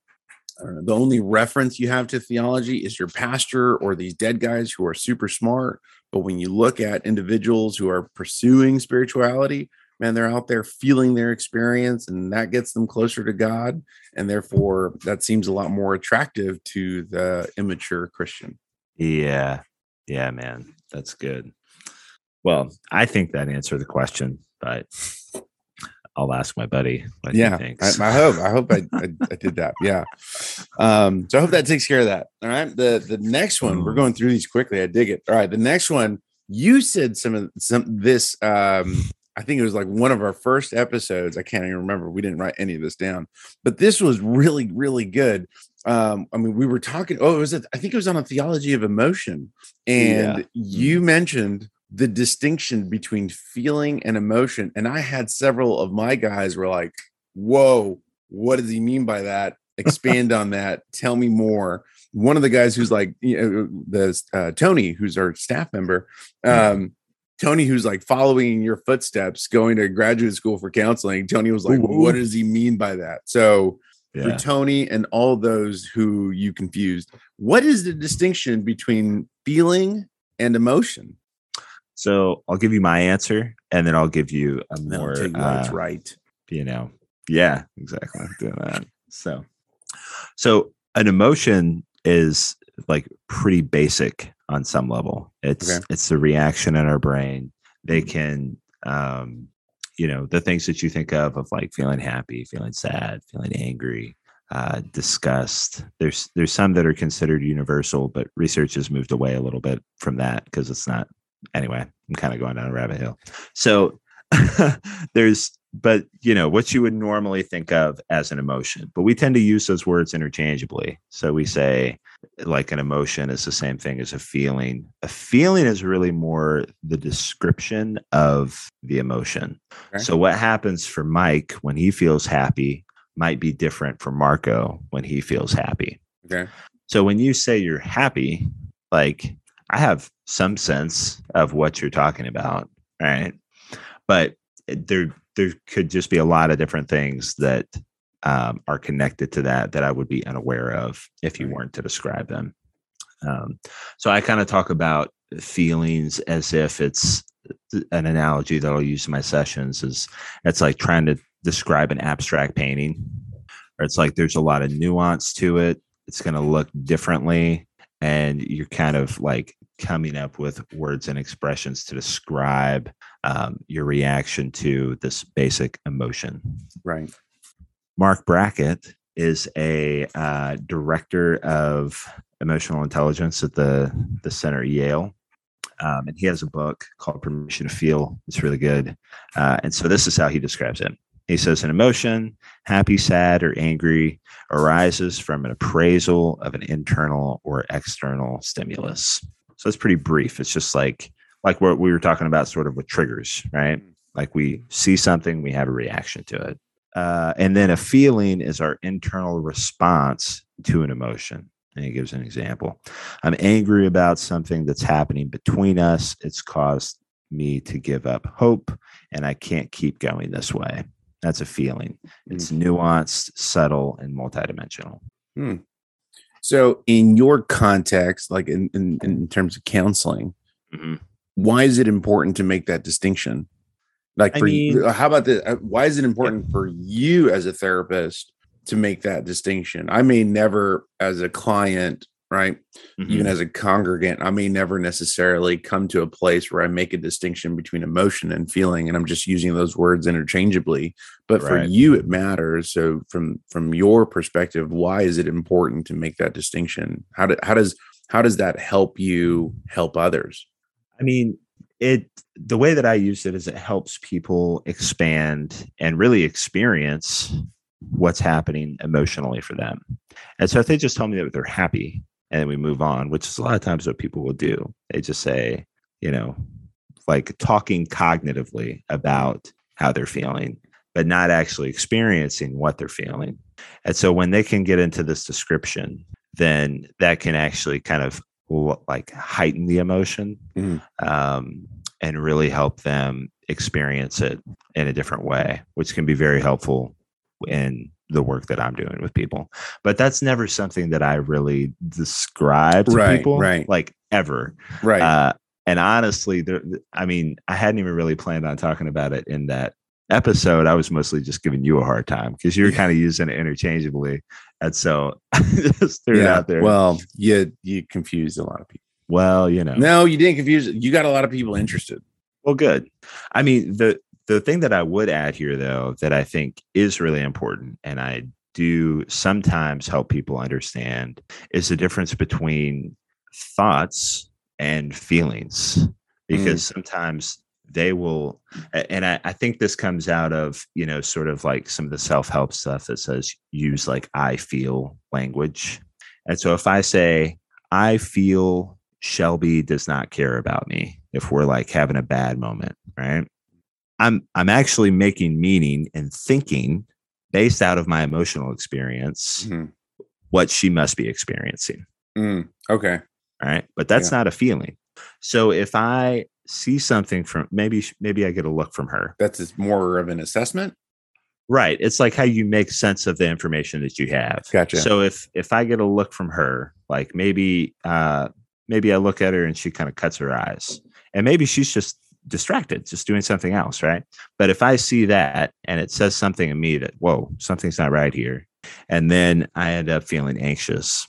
know, 0.64 0.82
the 0.82 0.94
only 0.94 1.20
reference 1.20 1.78
you 1.78 1.88
have 1.88 2.06
to 2.08 2.20
theology 2.20 2.78
is 2.78 2.98
your 2.98 3.08
pastor 3.08 3.76
or 3.76 3.94
these 3.94 4.14
dead 4.14 4.40
guys 4.40 4.72
who 4.72 4.86
are 4.86 4.94
super 4.94 5.28
smart. 5.28 5.80
But 6.10 6.20
when 6.20 6.38
you 6.38 6.48
look 6.48 6.80
at 6.80 7.06
individuals 7.06 7.76
who 7.76 7.88
are 7.88 8.10
pursuing 8.14 8.78
spirituality, 8.80 9.70
man, 10.02 10.14
they're 10.14 10.28
out 10.28 10.48
there 10.48 10.64
feeling 10.64 11.14
their 11.14 11.30
experience 11.30 12.08
and 12.08 12.32
that 12.32 12.50
gets 12.50 12.72
them 12.72 12.88
closer 12.88 13.22
to 13.22 13.32
God. 13.32 13.84
And 14.16 14.28
therefore, 14.28 14.94
that 15.04 15.22
seems 15.22 15.46
a 15.46 15.52
lot 15.52 15.70
more 15.70 15.94
attractive 15.94 16.62
to 16.64 17.04
the 17.04 17.48
immature 17.56 18.08
Christian. 18.08 18.58
Yeah. 18.96 19.62
Yeah, 20.08 20.32
man. 20.32 20.74
That's 20.90 21.14
good. 21.14 21.52
Well, 22.42 22.72
I 22.90 23.06
think 23.06 23.30
that 23.32 23.48
answered 23.48 23.78
the 23.78 23.84
question, 23.84 24.40
but 24.60 24.86
I'll 26.16 26.34
ask 26.34 26.56
my 26.56 26.66
buddy. 26.66 27.06
yeah, 27.32 27.56
I, 27.60 27.92
I, 28.00 28.12
hope 28.12 28.36
I 28.38 28.50
hope 28.50 28.72
I, 28.72 28.82
I, 28.92 29.08
I, 29.30 29.36
did 29.36 29.54
that. 29.54 29.74
Yeah. 29.80 30.02
Um, 30.80 31.28
so 31.30 31.38
I 31.38 31.40
hope 31.42 31.50
that 31.50 31.66
takes 31.66 31.86
care 31.86 32.00
of 32.00 32.06
that. 32.06 32.26
All 32.42 32.48
right. 32.48 32.74
The 32.74 33.02
the 33.06 33.18
next 33.18 33.62
one 33.62 33.84
we're 33.84 33.94
going 33.94 34.14
through 34.14 34.30
these 34.30 34.48
quickly. 34.48 34.82
I 34.82 34.86
dig 34.86 35.10
it. 35.10 35.22
All 35.28 35.36
right. 35.36 35.48
The 35.48 35.56
next 35.56 35.90
one 35.90 36.20
you 36.48 36.80
said 36.80 37.16
some 37.16 37.36
of 37.36 37.50
some 37.56 37.84
this. 38.00 38.36
Um, 38.42 39.04
I 39.36 39.42
think 39.42 39.60
it 39.60 39.64
was 39.64 39.74
like 39.74 39.86
one 39.86 40.12
of 40.12 40.22
our 40.22 40.32
first 40.32 40.74
episodes. 40.74 41.38
I 41.38 41.42
can't 41.42 41.64
even 41.64 41.78
remember. 41.78 42.10
We 42.10 42.22
didn't 42.22 42.38
write 42.38 42.54
any 42.58 42.74
of 42.74 42.82
this 42.82 42.96
down, 42.96 43.28
but 43.64 43.78
this 43.78 44.00
was 44.00 44.20
really 44.20 44.70
really 44.72 45.04
good. 45.04 45.48
Um, 45.84 46.26
I 46.32 46.36
mean, 46.36 46.54
we 46.54 46.66
were 46.66 46.80
talking. 46.80 47.18
Oh, 47.20 47.36
it 47.36 47.38
was. 47.38 47.54
A, 47.54 47.62
I 47.74 47.78
think 47.78 47.94
it 47.94 47.96
was 47.96 48.08
on 48.08 48.16
a 48.16 48.24
theology 48.24 48.72
of 48.72 48.82
emotion, 48.82 49.52
and 49.86 50.38
yeah. 50.38 50.44
you 50.52 51.00
mm. 51.00 51.04
mentioned 51.04 51.70
the 51.94 52.08
distinction 52.08 52.88
between 52.88 53.28
feeling 53.28 54.02
and 54.04 54.16
emotion. 54.16 54.72
And 54.74 54.88
I 54.88 55.00
had 55.00 55.30
several 55.30 55.78
of 55.78 55.92
my 55.92 56.14
guys 56.14 56.56
were 56.56 56.68
like, 56.68 56.94
whoa, 57.34 58.00
what 58.28 58.56
does 58.56 58.70
he 58.70 58.80
mean 58.80 59.04
by 59.04 59.22
that? 59.22 59.56
Expand 59.76 60.32
on 60.32 60.50
that. 60.50 60.82
Tell 60.92 61.16
me 61.16 61.28
more. 61.28 61.84
One 62.12 62.36
of 62.36 62.42
the 62.42 62.48
guys 62.48 62.74
who's 62.74 62.90
like, 62.90 63.14
you 63.20 63.36
know, 63.40 63.68
the 63.88 64.22
uh, 64.32 64.52
Tony, 64.52 64.92
who's 64.92 65.18
our 65.18 65.34
staff 65.34 65.72
member, 65.72 66.08
um, 66.44 66.92
Tony, 67.42 67.64
who's 67.64 67.84
like 67.84 68.04
following 68.04 68.62
your 68.62 68.76
footsteps, 68.76 69.48
going 69.48 69.76
to 69.76 69.88
graduate 69.88 70.34
school 70.34 70.58
for 70.58 70.70
counseling. 70.70 71.26
Tony 71.26 71.50
was 71.50 71.64
like, 71.64 71.80
Ooh. 71.80 72.00
what 72.00 72.14
does 72.14 72.32
he 72.32 72.44
mean 72.44 72.76
by 72.76 72.94
that? 72.94 73.22
So, 73.24 73.80
yeah. 74.14 74.22
for 74.22 74.38
Tony 74.38 74.88
and 74.88 75.06
all 75.10 75.36
those 75.36 75.84
who 75.84 76.30
you 76.30 76.52
confused, 76.52 77.10
what 77.38 77.64
is 77.64 77.82
the 77.82 77.94
distinction 77.94 78.62
between 78.62 79.28
feeling 79.44 80.08
and 80.38 80.54
emotion? 80.54 81.16
So 81.94 82.44
I'll 82.48 82.56
give 82.56 82.72
you 82.72 82.80
my 82.80 83.00
answer, 83.00 83.56
and 83.72 83.86
then 83.86 83.96
I'll 83.96 84.08
give 84.08 84.30
you 84.30 84.62
a 84.70 84.80
more 84.80 85.16
you 85.16 85.32
uh, 85.34 85.68
right. 85.72 86.16
You 86.48 86.64
know, 86.64 86.90
yeah, 87.28 87.64
exactly. 87.76 88.26
Doing 88.38 88.54
that. 88.58 88.84
So, 89.08 89.44
so 90.36 90.72
an 90.94 91.08
emotion 91.08 91.84
is 92.04 92.56
like 92.88 93.08
pretty 93.28 93.62
basic 93.62 94.32
on 94.52 94.64
some 94.64 94.88
level. 94.88 95.32
It's 95.42 95.70
okay. 95.70 95.84
it's 95.90 96.08
the 96.08 96.18
reaction 96.18 96.76
in 96.76 96.86
our 96.86 96.98
brain. 96.98 97.52
They 97.84 98.02
can, 98.02 98.56
um, 98.84 99.48
you 99.98 100.06
know, 100.06 100.26
the 100.26 100.40
things 100.40 100.66
that 100.66 100.82
you 100.82 100.88
think 100.90 101.12
of 101.12 101.36
of 101.36 101.48
like 101.52 101.72
feeling 101.72 102.00
happy, 102.00 102.44
feeling 102.44 102.72
sad, 102.72 103.20
feeling 103.30 103.52
angry, 103.56 104.16
uh, 104.50 104.82
disgust. 104.92 105.84
There's 105.98 106.30
there's 106.34 106.52
some 106.52 106.74
that 106.74 106.86
are 106.86 106.94
considered 106.94 107.42
universal, 107.42 108.08
but 108.08 108.28
research 108.36 108.74
has 108.74 108.90
moved 108.90 109.12
away 109.12 109.34
a 109.34 109.40
little 109.40 109.60
bit 109.60 109.82
from 109.98 110.16
that 110.16 110.44
because 110.44 110.70
it's 110.70 110.86
not 110.86 111.08
anyway, 111.54 111.80
I'm 111.80 112.14
kind 112.16 112.34
of 112.34 112.40
going 112.40 112.56
down 112.56 112.68
a 112.68 112.72
rabbit 112.72 113.00
hole. 113.00 113.18
So 113.54 113.98
there's, 115.14 115.50
but 115.74 116.04
you 116.20 116.34
know, 116.34 116.48
what 116.48 116.74
you 116.74 116.82
would 116.82 116.92
normally 116.92 117.42
think 117.42 117.72
of 117.72 118.00
as 118.10 118.30
an 118.30 118.38
emotion, 118.38 118.90
but 118.94 119.02
we 119.02 119.14
tend 119.14 119.34
to 119.34 119.40
use 119.40 119.66
those 119.66 119.86
words 119.86 120.12
interchangeably. 120.12 120.98
So 121.08 121.32
we 121.32 121.44
say, 121.44 121.98
like, 122.44 122.72
an 122.72 122.78
emotion 122.78 123.30
is 123.30 123.44
the 123.44 123.52
same 123.52 123.78
thing 123.78 124.00
as 124.00 124.12
a 124.12 124.18
feeling. 124.18 124.86
A 125.02 125.08
feeling 125.08 125.66
is 125.66 125.82
really 125.82 126.10
more 126.10 126.64
the 126.82 126.96
description 126.96 127.98
of 128.12 128.68
the 128.82 128.98
emotion. 128.98 129.58
Okay. 129.94 130.02
So 130.02 130.16
what 130.16 130.36
happens 130.36 130.86
for 130.86 131.04
Mike 131.04 131.52
when 131.62 131.76
he 131.76 131.90
feels 131.90 132.26
happy 132.26 132.84
might 133.16 133.40
be 133.40 133.52
different 133.52 134.00
for 134.00 134.10
Marco 134.10 134.80
when 134.90 135.04
he 135.04 135.20
feels 135.20 135.52
happy. 135.52 136.00
Okay. 136.26 136.50
So 136.86 137.02
when 137.02 137.18
you 137.18 137.32
say 137.32 137.56
you're 137.56 137.78
happy, 137.78 138.46
like 138.90 139.34
I 139.70 139.78
have 139.78 140.10
some 140.26 140.56
sense 140.56 141.22
of 141.34 141.54
what 141.54 141.80
you're 141.80 141.90
talking 141.90 142.26
about, 142.26 142.68
right? 143.00 143.32
But 144.06 144.34
eh, 144.68 144.76
there 144.78 145.14
there 145.36 145.52
could 145.66 145.90
just 145.90 146.10
be 146.10 146.18
a 146.18 146.24
lot 146.24 146.50
of 146.50 146.58
different 146.58 146.88
things 146.88 147.34
that 147.36 147.66
um, 148.22 148.60
are 148.68 148.78
connected 148.78 149.32
to 149.32 149.42
that 149.42 149.72
that 149.72 149.84
I 149.84 149.90
would 149.90 150.08
be 150.08 150.26
unaware 150.26 150.70
of 150.70 151.08
if 151.22 151.40
you 151.40 151.48
weren't 151.48 151.72
to 151.74 151.82
describe 151.82 152.28
them. 152.28 152.54
Um, 153.26 153.58
so 153.98 154.10
I 154.10 154.20
kind 154.20 154.40
of 154.40 154.46
talk 154.46 154.70
about 154.70 155.12
feelings 155.40 156.18
as 156.20 156.52
if 156.52 156.80
it's 156.80 157.22
an 157.90 158.06
analogy 158.06 158.58
that 158.58 158.70
I'll 158.72 158.82
use 158.82 159.06
in 159.06 159.12
my 159.12 159.20
sessions 159.20 159.82
is 159.82 160.08
it's 160.44 160.60
like 160.60 160.78
trying 160.78 161.06
to 161.06 161.18
describe 161.42 161.90
an 161.90 162.00
abstract 162.00 162.54
painting 162.54 163.02
or 163.78 163.84
it's 163.84 163.98
like 163.98 164.14
there's 164.14 164.36
a 164.36 164.40
lot 164.40 164.62
of 164.62 164.70
nuance 164.70 165.32
to 165.34 165.58
it 165.58 165.80
it's 166.06 166.22
going 166.22 166.34
to 166.34 166.40
look 166.40 166.68
differently 166.84 167.66
and 168.00 168.42
you're 168.42 168.66
kind 168.66 168.96
of 168.96 169.20
like 169.20 169.54
coming 169.78 170.16
up 170.16 170.38
with 170.38 170.64
words 170.74 171.08
and 171.08 171.18
expressions 171.18 171.84
to 171.84 171.94
describe 171.94 172.90
um, 173.24 173.58
your 173.68 173.84
reaction 173.84 174.50
to 174.52 174.96
this 174.96 175.24
basic 175.24 175.78
emotion. 175.86 176.40
Right. 176.84 177.10
Marc 177.96 178.26
Brackett 178.26 178.94
is 179.16 179.48
a 179.56 180.06
uh, 180.14 180.56
director 180.66 181.36
of 181.38 182.08
emotional 182.40 182.82
intelligence 182.82 183.42
at 183.42 183.54
the 183.54 183.92
the 184.22 184.30
center 184.30 184.62
at 184.62 184.68
Yale. 184.68 185.14
Um, 185.80 186.06
and 186.08 186.16
he 186.16 186.26
has 186.26 186.42
a 186.42 186.46
book 186.46 186.84
called 186.98 187.22
Permission 187.22 187.68
to 187.68 187.74
Feel. 187.74 188.18
It's 188.28 188.42
really 188.42 188.58
good. 188.58 188.96
Uh, 189.34 189.58
and 189.64 189.74
so 189.74 189.88
this 189.88 190.06
is 190.06 190.16
how 190.16 190.28
he 190.28 190.38
describes 190.38 190.80
it. 190.80 190.96
He 191.26 191.36
says 191.36 191.64
an 191.64 191.70
emotion, 191.70 192.36
happy, 192.64 192.96
sad, 192.98 193.42
or 193.42 193.58
angry, 193.58 194.20
arises 194.50 195.18
from 195.18 195.44
an 195.44 195.50
appraisal 195.50 196.38
of 196.40 196.54
an 196.54 196.62
internal 196.64 197.40
or 197.42 197.64
external 197.70 198.40
stimulus. 198.42 199.24
So 199.56 199.68
it's 199.68 199.76
pretty 199.76 199.96
brief. 199.96 200.40
It's 200.40 200.52
just 200.52 200.74
like 200.74 201.12
like 201.42 201.60
what 201.60 201.78
we 201.78 201.90
were 201.90 201.98
talking 201.98 202.26
about, 202.26 202.48
sort 202.48 202.66
of 202.66 202.76
with 202.76 202.86
triggers, 202.86 203.44
right? 203.52 203.82
Like 204.14 204.34
we 204.34 204.62
see 204.68 204.96
something, 204.96 205.42
we 205.42 205.52
have 205.52 205.68
a 205.68 205.72
reaction 205.72 206.24
to 206.24 206.36
it. 206.36 206.58
Uh, 206.94 207.32
and 207.38 207.56
then 207.56 207.70
a 207.70 207.76
feeling 207.76 208.40
is 208.40 208.60
our 208.60 208.78
internal 208.82 209.40
response 209.40 210.44
to 210.64 210.82
an 210.82 210.90
emotion. 210.90 211.48
And 211.74 211.84
he 211.84 211.90
gives 211.90 212.12
an 212.12 212.20
example. 212.20 212.80
I'm 213.22 213.34
angry 213.38 213.86
about 213.86 214.18
something 214.18 214.66
that's 214.66 214.82
happening 214.82 215.28
between 215.28 215.78
us. 215.78 216.14
It's 216.20 216.42
caused 216.42 216.98
me 217.30 217.60
to 217.60 217.78
give 217.78 218.06
up 218.06 218.26
hope, 218.26 218.70
and 219.10 219.24
I 219.24 219.32
can't 219.32 219.72
keep 219.72 219.98
going 219.98 220.30
this 220.30 220.52
way. 220.52 220.84
That's 221.22 221.40
a 221.40 221.46
feeling. 221.46 221.98
It's 222.26 222.52
mm. 222.52 222.62
nuanced, 222.62 223.30
subtle, 223.36 223.96
and 224.00 224.14
multidimensional. 224.14 225.00
Hmm. 225.34 225.56
So, 226.42 226.82
in 226.86 227.16
your 227.16 227.40
context, 227.40 228.30
like 228.30 228.48
in, 228.48 228.68
in, 228.74 228.98
in 229.02 229.28
terms 229.28 229.56
of 229.56 229.64
counseling, 229.64 230.34
mm-hmm. 230.74 230.96
Why 231.34 231.64
is 231.64 231.78
it 231.78 231.88
important 231.88 232.36
to 232.36 232.42
make 232.42 232.66
that 232.66 232.84
distinction? 232.84 233.48
Like, 234.16 234.36
for 234.36 234.46
I 234.46 234.50
mean, 234.50 234.72
you, 234.72 234.88
how 234.88 235.06
about 235.06 235.24
the, 235.24 235.46
uh, 235.46 235.56
why 235.56 235.86
is 235.86 235.98
it 235.98 236.04
important 236.04 236.46
yeah. 236.46 236.52
for 236.52 236.66
you 236.66 237.30
as 237.30 237.46
a 237.46 237.52
therapist 237.52 238.32
to 238.66 238.76
make 238.76 239.02
that 239.02 239.24
distinction? 239.24 239.88
I 239.88 240.02
may 240.02 240.22
never, 240.22 240.86
as 241.00 241.22
a 241.22 241.30
client, 241.30 242.06
right? 242.30 242.56
Mm-hmm. 242.98 243.10
Even 243.10 243.26
as 243.26 243.40
a 243.40 243.46
congregant, 243.46 244.22
I 244.22 244.30
may 244.30 244.48
never 244.48 244.78
necessarily 244.78 245.56
come 245.56 245.88
to 245.88 246.02
a 246.02 246.06
place 246.06 246.50
where 246.50 246.62
I 246.62 246.66
make 246.66 246.92
a 246.92 246.98
distinction 246.98 247.56
between 247.56 247.82
emotion 247.82 248.32
and 248.32 248.50
feeling, 248.50 248.88
and 248.88 248.96
I'm 248.96 249.04
just 249.04 249.26
using 249.26 249.54
those 249.54 249.76
words 249.76 250.06
interchangeably. 250.06 250.94
But 251.28 251.42
right. 251.42 251.48
for 251.48 251.64
you, 251.64 251.94
it 251.94 252.06
matters. 252.06 252.72
So, 252.72 253.02
from 253.10 253.40
from 253.50 253.74
your 253.74 254.06
perspective, 254.06 254.72
why 254.72 255.02
is 255.02 255.18
it 255.18 255.28
important 255.28 255.86
to 255.88 255.94
make 255.94 256.16
that 256.16 256.32
distinction? 256.32 257.04
How 257.14 257.26
do, 257.26 257.36
how 257.42 257.52
does 257.52 257.76
how 258.08 258.22
does 258.22 258.38
that 258.38 258.58
help 258.58 258.98
you 258.98 259.54
help 259.68 259.98
others? 259.98 260.46
I 261.00 261.02
mean, 261.02 261.38
it 261.80 262.08
the 262.36 262.58
way 262.58 262.74
that 262.74 262.86
I 262.86 262.94
use 262.94 263.26
it 263.26 263.34
is 263.34 263.48
it 263.48 263.56
helps 263.56 263.98
people 264.02 264.62
expand 264.66 265.70
and 265.78 265.98
really 265.98 266.22
experience 266.22 267.34
what's 267.90 268.20
happening 268.20 268.76
emotionally 268.82 269.40
for 269.40 269.54
them. 269.54 269.80
And 270.38 270.48
so 270.48 270.60
if 270.60 270.66
they 270.66 270.76
just 270.76 270.96
tell 270.96 271.08
me 271.08 271.20
that 271.20 271.32
they're 271.32 271.42
happy, 271.42 272.02
and 272.30 272.40
then 272.40 272.48
we 272.48 272.56
move 272.56 272.80
on, 272.80 273.10
which 273.10 273.26
is 273.26 273.38
a 273.38 273.42
lot 273.42 273.54
of 273.54 273.60
times 273.60 273.86
what 273.86 273.98
people 273.98 274.24
will 274.24 274.32
do. 274.32 274.72
They 274.90 275.00
just 275.02 275.20
say, 275.20 275.66
you 276.00 276.10
know, 276.10 276.34
like 277.06 277.36
talking 277.38 277.86
cognitively 277.86 278.82
about 278.88 279.52
how 279.74 279.92
they're 279.92 280.06
feeling, 280.06 280.56
but 280.94 281.06
not 281.06 281.30
actually 281.30 281.68
experiencing 281.68 282.58
what 282.58 282.78
they're 282.78 282.88
feeling. 282.88 283.38
And 283.84 283.94
so 283.94 284.12
when 284.12 284.30
they 284.30 284.42
can 284.42 284.64
get 284.64 284.78
into 284.78 285.02
this 285.02 285.24
description, 285.24 286.04
then 286.34 286.88
that 287.00 287.20
can 287.20 287.34
actually 287.34 287.80
kind 287.80 288.02
of 288.02 288.22
like 288.88 289.10
heighten 289.12 289.66
the 289.66 289.78
emotion 289.78 290.38
mm. 290.56 290.82
um, 291.02 291.66
and 292.00 292.22
really 292.22 292.48
help 292.48 292.82
them 292.82 293.30
experience 293.48 294.20
it 294.20 294.40
in 294.74 294.88
a 294.88 294.92
different 294.92 295.24
way, 295.24 295.62
which 295.74 295.94
can 295.94 296.06
be 296.06 296.14
very 296.14 296.40
helpful 296.40 296.94
in 297.46 297.90
the 298.10 298.22
work 298.22 298.46
that 298.46 298.60
I'm 298.60 298.74
doing 298.74 298.98
with 299.00 299.14
people. 299.14 299.50
But 299.82 299.96
that's 299.96 300.22
never 300.22 300.46
something 300.46 300.90
that 300.90 301.02
I 301.02 301.14
really 301.14 301.72
describe 301.88 302.86
to 302.86 302.92
right, 302.92 303.16
people, 303.16 303.38
right. 303.38 303.68
like 303.68 303.94
ever. 304.10 304.54
Right. 304.82 305.02
Uh, 305.02 305.32
and 305.66 305.78
honestly, 305.78 306.42
there, 306.42 306.62
I 306.92 307.06
mean, 307.06 307.36
I 307.48 307.54
hadn't 307.54 307.78
even 307.78 307.94
really 307.94 308.16
planned 308.16 308.46
on 308.46 308.56
talking 308.56 308.88
about 308.88 309.12
it 309.12 309.24
in 309.26 309.46
that 309.46 309.74
episode. 310.10 310.66
I 310.66 310.74
was 310.74 310.90
mostly 310.90 311.20
just 311.20 311.42
giving 311.42 311.64
you 311.64 311.78
a 311.78 311.84
hard 311.84 312.06
time 312.06 312.32
because 312.32 312.56
you 312.56 312.64
were 312.64 312.72
kind 312.72 312.90
of 312.90 312.98
using 312.98 313.28
it 313.28 313.38
interchangeably. 313.38 314.22
And 314.62 314.76
so 314.76 315.20
just 315.80 316.04
threw 316.04 316.18
yeah, 316.18 316.22
it 316.22 316.28
out 316.28 316.46
there. 316.46 316.62
Well, 316.62 317.00
you 317.16 317.52
you 317.64 317.84
confused 317.84 318.38
a 318.38 318.44
lot 318.44 318.60
of 318.60 318.68
people. 318.68 318.86
Well, 319.08 319.50
you 319.50 319.64
know. 319.64 319.74
No, 319.74 320.04
you 320.04 320.16
didn't 320.16 320.36
confuse 320.36 320.68
it. 320.68 320.76
You 320.76 320.92
got 320.92 321.04
a 321.04 321.10
lot 321.10 321.24
of 321.24 321.32
people 321.32 321.56
interested. 321.56 322.00
Well, 322.44 322.54
good. 322.54 322.88
I 323.32 323.42
mean, 323.42 323.76
the 323.76 323.98
the 324.28 324.40
thing 324.40 324.60
that 324.60 324.72
I 324.72 324.84
would 324.84 325.10
add 325.10 325.34
here, 325.34 325.56
though, 325.56 325.96
that 326.00 326.12
I 326.12 326.22
think 326.22 326.62
is 326.74 327.00
really 327.00 327.20
important, 327.20 327.80
and 327.82 328.00
I 328.00 328.22
do 328.54 329.04
sometimes 329.08 329.88
help 329.88 330.08
people 330.08 330.38
understand, 330.38 331.20
is 331.52 331.68
the 331.68 331.76
difference 331.76 332.14
between 332.14 332.96
thoughts 333.34 334.30
and 334.60 334.94
feelings. 334.94 335.88
Because 336.28 336.62
mm. 336.62 336.72
sometimes 336.72 337.42
they 337.72 337.92
will, 337.92 338.40
and 338.72 339.04
I, 339.04 339.20
I 339.24 339.32
think 339.32 339.58
this 339.58 339.74
comes 339.74 340.08
out 340.08 340.32
of, 340.32 340.66
you 340.74 340.86
know, 340.86 341.00
sort 341.00 341.28
of 341.28 341.44
like 341.44 341.68
some 341.68 341.84
of 341.84 341.90
the 341.90 341.98
self 341.98 342.28
help 342.28 342.52
stuff 342.52 342.86
that 342.86 342.98
says 342.98 343.34
use 343.50 343.88
like 343.88 344.08
I 344.14 344.36
feel 344.36 344.96
language. 345.12 345.80
And 346.26 346.38
so 346.38 346.54
if 346.54 346.66
I 346.66 346.82
say, 346.82 347.38
I 347.70 347.98
feel 347.98 348.78
Shelby 349.00 349.62
does 349.62 349.88
not 349.88 350.10
care 350.10 350.36
about 350.36 350.68
me, 350.68 351.00
if 351.12 351.30
we're 351.30 351.44
like 351.44 351.70
having 351.70 351.96
a 351.96 352.02
bad 352.02 352.38
moment, 352.38 352.76
right? 352.96 353.26
I'm 353.98 354.26
I'm 354.34 354.48
actually 354.48 354.90
making 354.90 355.40
meaning 355.40 355.88
and 355.94 356.12
thinking 356.12 356.86
based 357.32 357.62
out 357.62 357.78
of 357.78 357.88
my 357.88 358.02
emotional 358.02 358.52
experience 358.52 359.46
mm-hmm. 359.48 359.66
what 360.30 360.50
she 360.50 360.68
must 360.68 360.96
be 360.96 361.08
experiencing. 361.08 361.86
Mm, 362.16 362.48
okay. 362.68 363.00
All 363.42 363.48
right. 363.48 363.64
But 363.76 363.88
that's 363.88 364.10
yeah. 364.10 364.18
not 364.18 364.26
a 364.26 364.30
feeling. 364.30 364.76
So 365.20 365.50
if 365.50 365.74
I 365.74 366.26
see 366.52 366.78
something 366.78 367.24
from 367.24 367.48
maybe 367.50 367.84
maybe 368.00 368.26
I 368.26 368.30
get 368.30 368.44
a 368.44 368.50
look 368.50 368.74
from 368.74 368.88
her. 368.88 369.16
That's 369.18 369.56
more 369.58 369.98
of 369.98 370.08
an 370.08 370.20
assessment. 370.20 370.74
Right. 371.48 371.76
It's 371.80 371.98
like 371.98 372.14
how 372.14 372.22
you 372.22 372.44
make 372.44 372.70
sense 372.70 373.06
of 373.06 373.18
the 373.18 373.28
information 373.28 373.82
that 373.82 373.98
you 373.98 374.08
have. 374.08 374.44
Gotcha. 374.52 374.76
So 374.76 375.00
if 375.00 375.28
if 375.34 375.52
I 375.52 375.64
get 375.64 375.80
a 375.80 375.86
look 375.86 376.12
from 376.12 376.28
her, 376.30 376.72
like 376.88 377.14
maybe 377.14 377.74
uh 377.84 378.28
maybe 378.68 378.92
I 378.92 378.96
look 378.96 379.20
at 379.20 379.34
her 379.34 379.44
and 379.44 379.56
she 379.56 379.70
kind 379.70 379.88
of 379.88 379.96
cuts 379.96 380.16
her 380.18 380.32
eyes. 380.32 380.80
And 381.14 381.24
maybe 381.24 381.44
she's 381.44 381.72
just 381.72 381.98
distracted, 382.28 382.86
just 382.86 383.06
doing 383.06 383.20
something 383.20 383.52
else, 383.52 383.82
right? 383.82 384.04
But 384.38 384.48
if 384.48 384.62
I 384.62 384.76
see 384.76 385.04
that 385.06 385.52
and 385.64 385.80
it 385.80 385.90
says 385.90 386.14
something 386.14 386.48
in 386.48 386.60
me 386.60 386.78
that, 386.78 386.94
whoa, 386.98 387.30
something's 387.38 387.78
not 387.78 387.90
right 387.90 388.14
here, 388.14 388.46
and 388.88 389.10
then 389.10 389.48
I 389.54 389.72
end 389.72 389.90
up 389.90 390.04
feeling 390.04 390.38
anxious, 390.38 391.06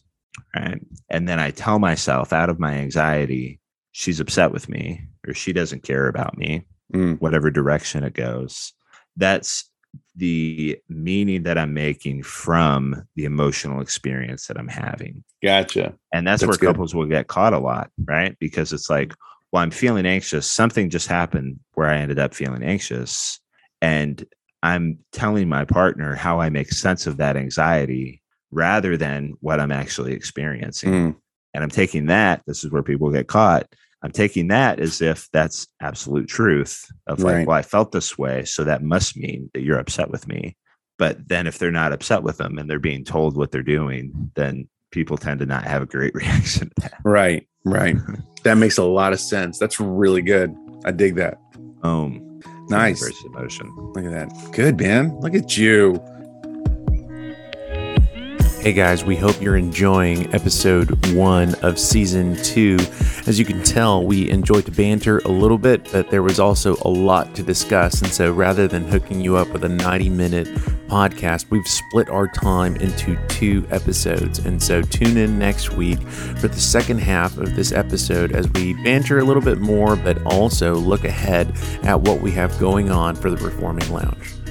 right? 0.55 0.81
And 1.09 1.29
then 1.29 1.39
I 1.39 1.51
tell 1.51 1.79
myself 1.79 2.33
out 2.33 2.49
of 2.49 2.59
my 2.59 2.73
anxiety, 2.73 3.59
she's 3.93 4.19
upset 4.19 4.51
with 4.51 4.67
me 4.67 5.07
or 5.25 5.33
she 5.33 5.53
doesn't 5.53 5.83
care 5.83 6.07
about 6.07 6.37
me, 6.37 6.65
mm. 6.93 7.17
whatever 7.21 7.49
direction 7.49 8.03
it 8.03 8.13
goes. 8.13 8.73
That's 9.15 9.69
the 10.15 10.77
meaning 10.89 11.43
that 11.43 11.57
I'm 11.57 11.73
making 11.73 12.23
from 12.23 13.03
the 13.15 13.25
emotional 13.25 13.79
experience 13.79 14.47
that 14.47 14.57
I'm 14.57 14.67
having. 14.67 15.23
Gotcha. 15.43 15.93
And 16.11 16.27
that's, 16.27 16.41
that's 16.41 16.49
where 16.49 16.57
good. 16.57 16.73
couples 16.73 16.93
will 16.93 17.05
get 17.05 17.27
caught 17.27 17.53
a 17.53 17.59
lot, 17.59 17.91
right? 18.05 18.35
Because 18.39 18.73
it's 18.73 18.89
like, 18.89 19.13
well, 19.51 19.61
I'm 19.61 19.71
feeling 19.71 20.07
anxious. 20.07 20.49
Something 20.49 20.89
just 20.89 21.07
happened 21.07 21.59
where 21.75 21.87
I 21.87 21.97
ended 21.97 22.17
up 22.17 22.33
feeling 22.33 22.63
anxious. 22.63 23.39
And 23.81 24.25
I'm 24.63 24.97
telling 25.11 25.47
my 25.47 25.65
partner 25.65 26.15
how 26.15 26.39
I 26.39 26.49
make 26.49 26.71
sense 26.71 27.05
of 27.05 27.17
that 27.17 27.37
anxiety 27.37 28.21
rather 28.49 28.97
than 28.97 29.33
what 29.41 29.59
I'm 29.59 29.71
actually 29.71 30.13
experiencing. 30.13 30.91
Mm. 30.91 31.15
And 31.53 31.63
I'm 31.63 31.69
taking 31.69 32.07
that, 32.07 32.41
this 32.47 32.63
is 32.63 32.71
where 32.71 32.81
people 32.81 33.11
get 33.11 33.27
caught. 33.27 33.67
I'm 34.03 34.11
taking 34.11 34.49
that 34.49 34.79
as 34.79 35.01
if 35.01 35.29
that's 35.31 35.65
absolute 35.81 36.27
truth 36.27 36.91
of 37.07 37.21
like, 37.21 37.35
right. 37.35 37.47
well, 37.47 37.57
I 37.57 37.61
felt 37.61 37.93
this 37.93 38.17
way. 38.17 38.43
So 38.43 38.65
that 38.65 38.83
must 38.83 39.15
mean 39.15 39.49
that 39.53 39.61
you're 39.61 39.79
upset 39.79 40.11
with 40.11 40.27
me. 40.27 40.57
But 40.99 41.27
then 41.27 41.47
if 41.47 41.57
they're 41.57 41.71
not 41.71 41.93
upset 41.93 42.21
with 42.21 42.37
them 42.37 42.57
and 42.57 42.69
they're 42.69 42.79
being 42.79 43.05
told 43.05 43.37
what 43.37 43.51
they're 43.51 43.63
doing, 43.63 44.31
then 44.35 44.67
people 44.91 45.17
tend 45.17 45.39
to 45.39 45.45
not 45.45 45.63
have 45.63 45.81
a 45.81 45.85
great 45.85 46.13
reaction 46.15 46.69
to 46.69 46.81
that. 46.81 46.99
Right. 47.05 47.47
Right. 47.65 47.95
that 48.43 48.57
makes 48.57 48.77
a 48.77 48.83
lot 48.83 49.13
of 49.13 49.21
sense. 49.21 49.57
That's 49.57 49.79
really 49.79 50.21
good. 50.21 50.53
I 50.83 50.91
dig 50.91 51.15
that. 51.15 51.39
Um, 51.81 52.41
nice 52.67 53.01
emotion. 53.23 53.73
Look 53.95 54.05
at 54.05 54.11
that. 54.11 54.51
Good 54.51 54.79
man. 54.79 55.17
Look 55.21 55.33
at 55.33 55.57
you. 55.57 55.93
Hey 58.63 58.71
guys, 58.71 59.03
we 59.03 59.17
hope 59.17 59.41
you're 59.41 59.57
enjoying 59.57 60.33
episode 60.33 61.13
one 61.13 61.53
of 61.55 61.77
season 61.77 62.37
two. 62.43 62.77
As 63.27 63.37
you 63.37 63.43
can 63.43 63.61
tell, 63.61 64.05
we 64.05 64.29
enjoyed 64.29 64.63
to 64.67 64.71
banter 64.71 65.17
a 65.25 65.27
little 65.27 65.57
bit, 65.57 65.91
but 65.91 66.09
there 66.09 66.23
was 66.23 66.39
also 66.39 66.77
a 66.83 66.87
lot 66.87 67.35
to 67.35 67.43
discuss. 67.43 68.01
And 68.01 68.09
so 68.09 68.31
rather 68.31 68.69
than 68.69 68.87
hooking 68.87 69.19
you 69.19 69.35
up 69.35 69.49
with 69.49 69.65
a 69.65 69.69
90 69.69 70.07
minute 70.07 70.47
podcast, 70.87 71.47
we've 71.49 71.67
split 71.67 72.07
our 72.07 72.25
time 72.25 72.77
into 72.77 73.17
two 73.27 73.67
episodes. 73.69 74.39
And 74.39 74.63
so 74.63 74.81
tune 74.81 75.17
in 75.17 75.37
next 75.37 75.73
week 75.73 75.99
for 76.01 76.47
the 76.47 76.57
second 76.57 76.99
half 76.99 77.37
of 77.37 77.57
this 77.57 77.73
episode 77.73 78.31
as 78.31 78.49
we 78.51 78.75
banter 78.85 79.19
a 79.19 79.25
little 79.25 79.43
bit 79.43 79.59
more, 79.59 79.97
but 79.97 80.23
also 80.25 80.75
look 80.75 81.03
ahead 81.03 81.53
at 81.83 81.99
what 81.99 82.21
we 82.21 82.31
have 82.31 82.57
going 82.61 82.89
on 82.89 83.15
for 83.15 83.29
the 83.29 83.43
Reforming 83.43 83.91
Lounge. 83.91 84.42